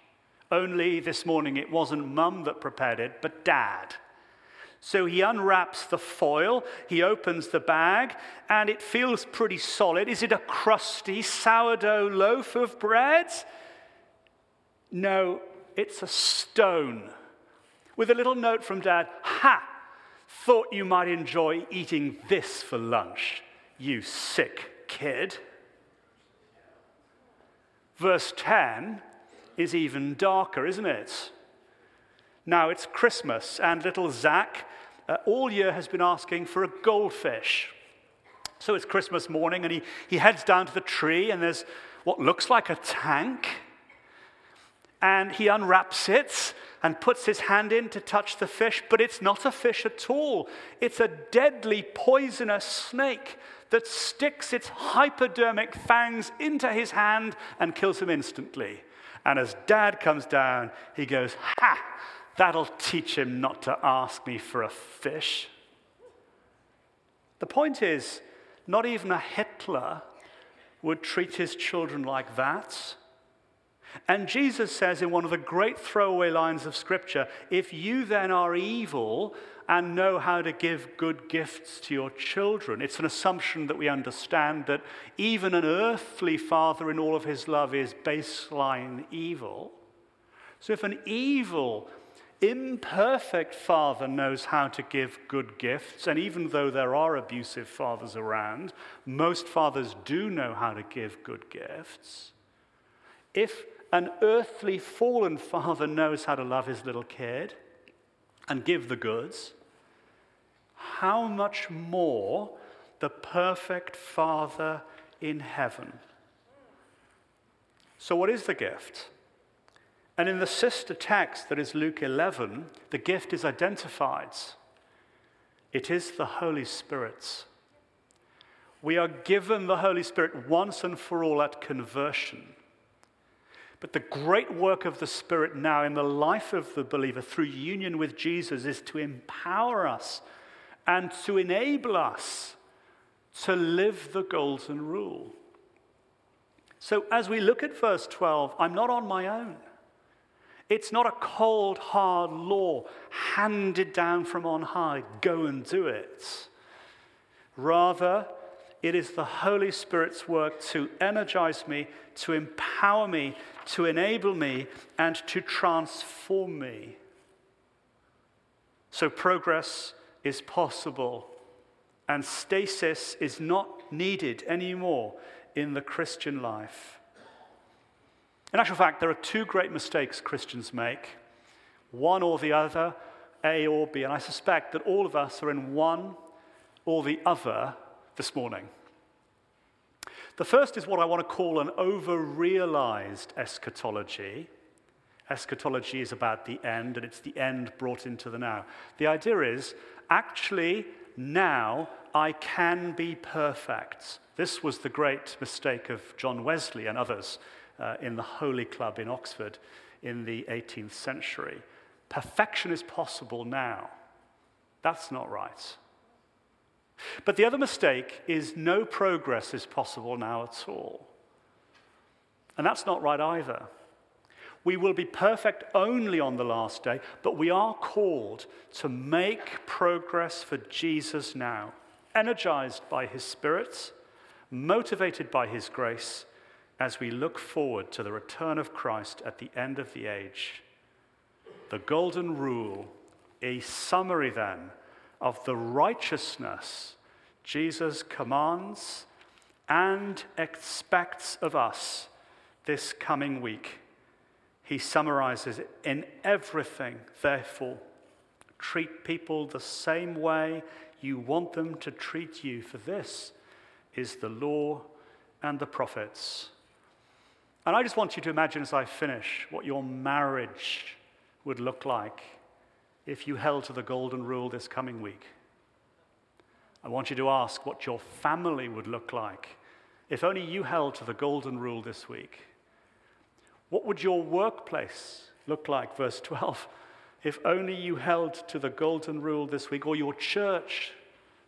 Only 0.51 0.99
this 0.99 1.25
morning 1.25 1.57
it 1.57 1.71
wasn't 1.71 2.07
mum 2.07 2.43
that 2.45 2.61
prepared 2.61 2.99
it, 2.99 3.21
but 3.21 3.43
dad. 3.43 3.95
So 4.81 5.05
he 5.05 5.21
unwraps 5.21 5.85
the 5.85 5.97
foil, 5.97 6.63
he 6.87 7.03
opens 7.03 7.49
the 7.49 7.59
bag, 7.59 8.15
and 8.47 8.69
it 8.69 8.81
feels 8.81 9.25
pretty 9.25 9.57
solid. 9.57 10.07
Is 10.07 10.23
it 10.23 10.31
a 10.31 10.37
crusty 10.37 11.21
sourdough 11.21 12.07
loaf 12.07 12.55
of 12.55 12.79
bread? 12.79 13.27
No, 14.91 15.41
it's 15.75 16.01
a 16.01 16.07
stone. 16.07 17.11
With 17.97 18.09
a 18.09 18.15
little 18.15 18.35
note 18.35 18.63
from 18.63 18.79
dad 18.79 19.07
Ha! 19.21 19.67
Thought 20.45 20.67
you 20.71 20.85
might 20.85 21.09
enjoy 21.09 21.65
eating 21.69 22.17
this 22.29 22.63
for 22.63 22.77
lunch, 22.77 23.43
you 23.77 24.01
sick 24.01 24.87
kid. 24.87 25.37
Verse 27.99 28.33
10 28.37 29.01
is 29.57 29.75
even 29.75 30.15
darker, 30.15 30.65
isn't 30.65 30.85
it? 30.85 31.31
Now 32.45 32.69
it's 32.69 32.87
Christmas, 32.93 33.59
and 33.59 33.83
little 33.83 34.09
Zach 34.09 34.65
uh, 35.09 35.17
all 35.25 35.51
year 35.51 35.73
has 35.73 35.89
been 35.89 36.01
asking 36.01 36.45
for 36.45 36.63
a 36.63 36.69
goldfish. 36.81 37.67
So 38.57 38.73
it's 38.73 38.85
Christmas 38.85 39.29
morning, 39.29 39.65
and 39.65 39.73
he, 39.73 39.81
he 40.07 40.17
heads 40.17 40.45
down 40.45 40.65
to 40.65 40.73
the 40.73 40.79
tree, 40.79 41.29
and 41.29 41.43
there's 41.43 41.65
what 42.05 42.21
looks 42.21 42.49
like 42.49 42.69
a 42.69 42.75
tank. 42.75 43.47
And 45.01 45.33
he 45.33 45.47
unwraps 45.47 46.07
it 46.07 46.53
and 46.81 47.01
puts 47.01 47.25
his 47.25 47.41
hand 47.41 47.73
in 47.73 47.89
to 47.89 47.99
touch 47.99 48.37
the 48.37 48.47
fish, 48.47 48.83
but 48.89 49.01
it's 49.01 49.21
not 49.21 49.45
a 49.45 49.51
fish 49.51 49.85
at 49.85 50.09
all. 50.09 50.47
It's 50.79 50.99
a 50.99 51.07
deadly, 51.07 51.85
poisonous 51.93 52.65
snake 52.65 53.37
that 53.69 53.87
sticks 53.87 54.53
its 54.53 54.69
hypodermic 54.69 55.75
fangs 55.75 56.31
into 56.39 56.71
his 56.71 56.91
hand 56.91 57.35
and 57.59 57.75
kills 57.75 58.01
him 58.01 58.09
instantly. 58.09 58.81
And 59.25 59.37
as 59.37 59.55
dad 59.67 59.99
comes 59.99 60.25
down, 60.25 60.71
he 60.95 61.05
goes, 61.05 61.35
Ha! 61.59 61.77
That'll 62.37 62.69
teach 62.77 63.17
him 63.17 63.41
not 63.41 63.61
to 63.63 63.77
ask 63.83 64.25
me 64.25 64.37
for 64.37 64.63
a 64.63 64.69
fish. 64.69 65.49
The 67.39 67.45
point 67.45 67.83
is, 67.83 68.21
not 68.65 68.85
even 68.85 69.11
a 69.11 69.19
Hitler 69.19 70.03
would 70.81 71.03
treat 71.03 71.35
his 71.35 71.55
children 71.55 72.03
like 72.03 72.35
that. 72.37 72.95
And 74.07 74.27
Jesus 74.27 74.75
says 74.75 75.01
in 75.01 75.11
one 75.11 75.25
of 75.25 75.31
the 75.31 75.37
great 75.37 75.79
throwaway 75.79 76.29
lines 76.29 76.65
of 76.65 76.75
Scripture 76.75 77.27
if 77.49 77.73
you 77.73 78.05
then 78.05 78.31
are 78.31 78.55
evil 78.55 79.35
and 79.67 79.95
know 79.95 80.17
how 80.17 80.41
to 80.41 80.51
give 80.51 80.97
good 80.97 81.29
gifts 81.29 81.79
to 81.81 81.93
your 81.93 82.09
children, 82.09 82.81
it's 82.81 82.97
an 82.97 83.05
assumption 83.05 83.67
that 83.67 83.77
we 83.77 83.87
understand 83.87 84.65
that 84.65 84.81
even 85.17 85.53
an 85.53 85.63
earthly 85.63 86.37
father 86.37 86.89
in 86.89 86.97
all 86.97 87.15
of 87.15 87.23
his 87.23 87.47
love 87.47 87.75
is 87.75 87.93
baseline 88.03 89.05
evil. 89.11 89.71
So 90.59 90.73
if 90.73 90.83
an 90.83 90.99
evil 91.05 91.87
imperfect 92.41 93.53
father 93.53 94.07
knows 94.07 94.45
how 94.45 94.69
to 94.69 94.81
give 94.81 95.19
good 95.27 95.57
gifts, 95.59 96.07
and 96.07 96.17
even 96.17 96.49
though 96.49 96.71
there 96.71 96.95
are 96.95 97.15
abusive 97.15 97.67
fathers 97.67 98.15
around, 98.15 98.73
most 99.05 99.47
fathers 99.47 99.95
do 100.05 100.29
know 100.29 100.53
how 100.53 100.73
to 100.73 100.83
give 100.83 101.23
good 101.23 101.49
gifts. 101.49 102.31
If 103.33 103.65
an 103.91 104.09
earthly 104.21 104.77
fallen 104.77 105.37
father 105.37 105.87
knows 105.87 106.25
how 106.25 106.35
to 106.35 106.43
love 106.43 106.67
his 106.67 106.85
little 106.85 107.03
kid 107.03 107.55
and 108.47 108.65
give 108.65 108.89
the 108.89 108.95
goods, 108.95 109.53
how 110.75 111.27
much 111.27 111.69
more 111.69 112.49
the 112.99 113.09
perfect 113.09 113.95
Father 113.95 114.81
in 115.21 115.39
heaven? 115.39 115.93
So, 117.97 118.15
what 118.15 118.29
is 118.29 118.43
the 118.43 118.53
gift? 118.53 119.07
And 120.17 120.27
in 120.27 120.39
the 120.39 120.47
sister 120.47 120.93
text 120.93 121.47
that 121.49 121.59
is 121.59 121.75
Luke 121.75 122.01
11, 122.01 122.65
the 122.89 122.97
gift 122.97 123.33
is 123.33 123.45
identified. 123.45 124.31
It 125.71 125.89
is 125.89 126.11
the 126.11 126.25
Holy 126.25 126.65
Spirit's. 126.65 127.45
We 128.81 128.97
are 128.97 129.07
given 129.07 129.67
the 129.67 129.77
Holy 129.77 130.03
Spirit 130.03 130.47
once 130.49 130.83
and 130.83 130.97
for 130.97 131.23
all 131.23 131.41
at 131.41 131.61
conversion. 131.61 132.49
But 133.79 133.93
the 133.93 133.99
great 133.99 134.53
work 134.53 134.85
of 134.85 134.99
the 134.99 135.07
Spirit 135.07 135.55
now 135.55 135.83
in 135.83 135.93
the 135.93 136.03
life 136.03 136.51
of 136.53 136.75
the 136.75 136.83
believer 136.83 137.21
through 137.21 137.45
union 137.45 137.97
with 137.97 138.17
Jesus 138.17 138.65
is 138.65 138.81
to 138.81 138.97
empower 138.97 139.87
us 139.87 140.21
and 140.85 141.11
to 141.25 141.37
enable 141.37 141.95
us 141.95 142.55
to 143.43 143.55
live 143.55 144.09
the 144.11 144.23
golden 144.23 144.85
rule. 144.85 145.33
So, 146.79 147.05
as 147.11 147.29
we 147.29 147.39
look 147.39 147.61
at 147.63 147.77
verse 147.77 148.07
12, 148.07 148.55
I'm 148.57 148.73
not 148.73 148.89
on 148.89 149.07
my 149.07 149.27
own. 149.27 149.55
It's 150.69 150.91
not 150.91 151.07
a 151.07 151.11
cold, 151.11 151.77
hard 151.77 152.31
law 152.31 152.85
handed 153.09 153.91
down 153.91 154.23
from 154.25 154.45
on 154.45 154.61
high. 154.61 155.03
Go 155.21 155.45
and 155.45 155.65
do 155.65 155.87
it. 155.87 156.47
Rather, 157.57 158.27
it 158.81 158.95
is 158.95 159.11
the 159.11 159.25
Holy 159.25 159.71
Spirit's 159.71 160.27
work 160.27 160.61
to 160.67 160.89
energize 161.01 161.67
me, 161.67 161.87
to 162.15 162.33
empower 162.33 163.07
me, 163.07 163.35
to 163.73 163.85
enable 163.85 164.33
me, 164.33 164.67
and 164.97 165.15
to 165.27 165.41
transform 165.41 166.57
me. 166.57 166.97
So 168.91 169.09
progress 169.09 169.93
is 170.23 170.41
possible, 170.41 171.27
and 172.07 172.25
stasis 172.25 173.15
is 173.19 173.39
not 173.39 173.91
needed 173.91 174.43
anymore 174.47 175.13
in 175.55 175.73
the 175.73 175.81
Christian 175.81 176.41
life. 176.41 176.99
In 178.51 178.59
actual 178.59 178.75
fact, 178.75 178.99
there 178.99 179.09
are 179.11 179.15
two 179.15 179.45
great 179.45 179.71
mistakes 179.71 180.19
Christians 180.19 180.73
make 180.73 181.09
one 181.91 182.23
or 182.23 182.37
the 182.39 182.53
other, 182.53 182.95
A 183.43 183.67
or 183.67 183.87
B. 183.87 184.03
And 184.03 184.13
I 184.13 184.17
suspect 184.17 184.73
that 184.73 184.81
all 184.83 185.05
of 185.05 185.15
us 185.15 185.41
are 185.43 185.51
in 185.51 185.73
one 185.73 186.15
or 186.85 187.03
the 187.03 187.19
other 187.25 187.75
this 188.15 188.35
morning. 188.35 188.67
The 190.39 190.45
first 190.45 190.77
is 190.77 190.87
what 190.87 191.01
I 191.01 191.05
want 191.05 191.19
to 191.19 191.35
call 191.35 191.59
an 191.59 191.69
over 191.77 192.17
realized 192.17 193.33
eschatology. 193.35 194.47
Eschatology 195.29 195.99
is 195.99 196.13
about 196.13 196.45
the 196.45 196.61
end, 196.63 196.95
and 196.95 197.05
it's 197.05 197.19
the 197.19 197.37
end 197.37 197.73
brought 197.77 198.05
into 198.05 198.29
the 198.29 198.37
now. 198.37 198.63
The 198.99 199.07
idea 199.07 199.41
is 199.41 199.75
actually, 200.09 200.85
now 201.17 201.89
I 202.15 202.31
can 202.31 202.93
be 202.93 203.15
perfect. 203.15 204.19
This 204.37 204.63
was 204.63 204.77
the 204.77 204.87
great 204.87 205.35
mistake 205.41 205.89
of 205.89 206.15
John 206.15 206.45
Wesley 206.45 206.87
and 206.87 206.97
others 206.97 207.37
uh, 207.77 207.97
in 208.01 208.15
the 208.15 208.23
Holy 208.23 208.63
Club 208.63 208.97
in 208.97 209.09
Oxford 209.09 209.57
in 210.03 210.23
the 210.23 210.45
18th 210.49 210.93
century. 210.93 211.61
Perfection 212.07 212.71
is 212.71 212.81
possible 212.81 213.43
now. 213.43 213.89
That's 214.83 215.11
not 215.11 215.29
right. 215.29 215.75
But 217.25 217.35
the 217.35 217.45
other 217.45 217.57
mistake 217.57 218.21
is 218.27 218.55
no 218.55 218.85
progress 218.85 219.53
is 219.53 219.65
possible 219.65 220.17
now 220.17 220.43
at 220.43 220.65
all. 220.67 221.07
And 222.57 222.65
that's 222.65 222.85
not 222.85 223.01
right 223.01 223.19
either. 223.19 223.63
We 224.63 224.75
will 224.75 224.93
be 224.93 225.05
perfect 225.05 225.63
only 225.73 226.19
on 226.19 226.35
the 226.35 226.43
last 226.43 226.83
day, 226.83 226.99
but 227.23 227.37
we 227.37 227.49
are 227.49 227.73
called 227.73 228.45
to 228.73 228.89
make 228.89 229.65
progress 229.65 230.43
for 230.43 230.57
Jesus 230.57 231.33
now, 231.33 231.73
energized 232.13 232.83
by 232.89 233.05
his 233.05 233.23
Spirit, 233.23 233.93
motivated 234.51 235.31
by 235.31 235.47
his 235.47 235.69
grace, 235.69 236.25
as 236.79 236.99
we 236.99 237.11
look 237.11 237.39
forward 237.39 237.91
to 237.91 238.03
the 238.03 238.11
return 238.11 238.57
of 238.57 238.73
Christ 238.73 239.21
at 239.25 239.37
the 239.37 239.49
end 239.55 239.79
of 239.79 239.93
the 239.93 240.07
age. 240.07 240.61
The 241.69 241.79
Golden 241.79 242.37
Rule, 242.37 242.85
a 243.41 243.59
summary 243.61 244.29
then 244.29 244.71
of 245.21 245.43
the 245.45 245.55
righteousness 245.55 246.95
Jesus 247.43 248.03
commands 248.03 249.05
and 249.67 250.23
expects 250.37 251.37
of 251.41 251.55
us 251.55 252.07
this 252.65 252.93
coming 252.93 253.41
week. 253.41 253.79
He 254.63 254.77
summarizes 254.77 255.57
it 255.57 255.69
in 255.83 256.05
everything, 256.23 256.97
therefore. 257.21 257.79
Treat 258.59 259.03
people 259.03 259.47
the 259.47 259.59
same 259.59 260.13
way 260.13 260.61
you 261.01 261.17
want 261.17 261.53
them 261.53 261.75
to 261.77 261.89
treat 261.89 262.43
you, 262.43 262.61
for 262.61 262.77
this 262.77 263.31
is 263.95 264.17
the 264.17 264.29
law 264.29 264.81
and 265.41 265.57
the 265.57 265.65
prophets. 265.65 266.49
And 267.65 267.75
I 267.75 267.81
just 267.81 267.97
want 267.97 268.15
you 268.15 268.21
to 268.21 268.29
imagine 268.29 268.61
as 268.61 268.73
I 268.73 268.85
finish 268.85 269.47
what 269.49 269.65
your 269.65 269.81
marriage 269.81 270.97
would 271.45 271.59
look 271.59 271.85
like 271.85 272.21
if 273.05 273.27
you 273.27 273.35
held 273.35 273.63
to 273.65 273.73
the 273.73 273.81
golden 273.81 274.23
rule 274.23 274.49
this 274.49 274.67
coming 274.67 275.01
week. 275.01 275.25
I 276.83 276.89
want 276.89 277.09
you 277.09 277.15
to 277.17 277.29
ask 277.29 277.65
what 277.65 277.85
your 277.85 277.99
family 277.99 278.69
would 278.69 278.87
look 278.87 279.13
like 279.13 279.49
if 280.09 280.23
only 280.23 280.43
you 280.43 280.63
held 280.63 280.95
to 280.95 281.03
the 281.03 281.13
golden 281.13 281.59
rule 281.59 281.81
this 281.81 282.09
week. 282.09 282.39
What 283.69 283.85
would 283.85 284.01
your 284.01 284.23
workplace 284.23 285.29
look 285.45 285.67
like, 285.67 285.95
verse 285.95 286.19
12, 286.23 286.67
if 287.23 287.39
only 287.45 287.75
you 287.75 287.97
held 287.97 288.47
to 288.47 288.59
the 288.59 288.69
golden 288.69 289.21
rule 289.21 289.45
this 289.45 289.69
week, 289.69 289.85
or 289.85 289.95
your 289.95 290.13
church 290.13 290.93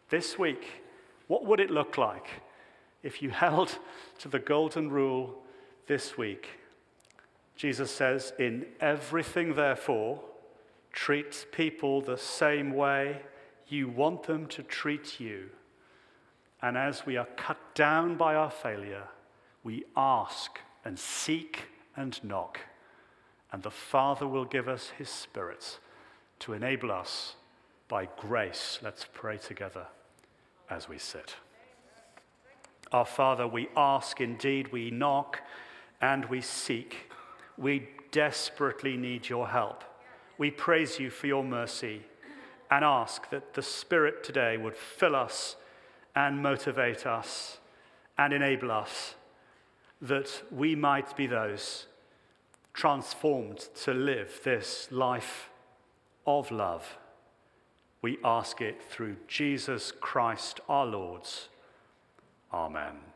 this 0.10 0.38
week? 0.38 0.84
What 1.28 1.46
would 1.46 1.60
it 1.60 1.72
look 1.72 1.98
like 1.98 2.28
if 3.04 3.22
you 3.22 3.30
held 3.46 3.78
to 4.20 4.28
the 4.28 4.40
golden 4.40 4.92
rule 4.92 5.42
this 5.88 6.18
week. 6.18 6.48
Jesus 7.56 7.92
says, 7.92 8.34
In 8.40 8.66
everything, 8.80 9.56
therefore, 9.56 10.22
treat 10.92 11.46
people 11.52 12.02
the 12.02 12.18
same 12.18 12.74
way 12.74 13.22
you 13.68 13.88
want 13.88 14.24
them 14.24 14.46
to 14.48 14.64
treat 14.64 15.20
you. 15.20 15.50
And 16.62 16.78
as 16.78 17.06
we 17.06 17.18
are 17.18 17.28
cut 17.38 17.58
down 17.74 18.16
by 18.16 18.36
our 18.36 18.52
failure, 18.52 19.06
we 19.64 19.86
ask 19.96 20.60
and 20.84 21.00
seek 21.00 21.70
and 21.96 22.22
knock. 22.24 22.60
And 23.52 23.64
the 23.64 23.72
Father 23.72 24.28
will 24.28 24.46
give 24.46 24.68
us 24.68 24.92
His 24.98 25.10
Spirit 25.10 25.80
to 26.40 26.54
enable 26.54 26.92
us 26.92 27.36
by 27.88 28.08
grace. 28.18 28.80
Let's 28.82 29.06
pray 29.12 29.38
together 29.38 29.88
as 30.70 30.88
we 30.88 30.98
sit. 30.98 31.36
Our 32.92 33.06
Father, 33.06 33.48
we 33.48 33.70
ask 33.76 34.20
indeed, 34.20 34.72
we 34.72 34.92
knock, 34.92 35.40
and 36.02 36.26
we 36.26 36.42
seek. 36.42 37.12
We 37.58 37.88
desperately 38.12 38.98
need 38.98 39.30
your 39.30 39.48
help. 39.48 39.84
We 40.42 40.50
praise 40.50 40.98
you 40.98 41.12
for 41.12 41.28
your 41.28 41.44
mercy 41.44 42.02
and 42.72 42.84
ask 42.84 43.30
that 43.30 43.54
the 43.54 43.62
Spirit 43.62 44.24
today 44.24 44.58
would 44.58 44.76
fill 44.76 45.16
us 45.16 45.56
and 46.16 46.42
motivate 46.42 47.06
us 47.06 47.60
and 48.18 48.34
enable 48.34 48.72
us 48.72 49.14
that 50.02 50.42
we 50.50 50.74
might 50.74 51.16
be 51.16 51.28
those 51.28 51.86
transformed 52.74 53.60
to 53.84 53.94
live 53.94 54.40
this 54.44 54.88
life 54.92 55.52
of 56.26 56.50
love. 56.50 56.98
We 58.02 58.18
ask 58.24 58.62
it 58.62 58.82
through 58.82 59.18
Jesus 59.28 59.92
Christ 59.92 60.60
our 60.68 60.88
Lord. 60.88 61.30
Amen. 62.52 63.11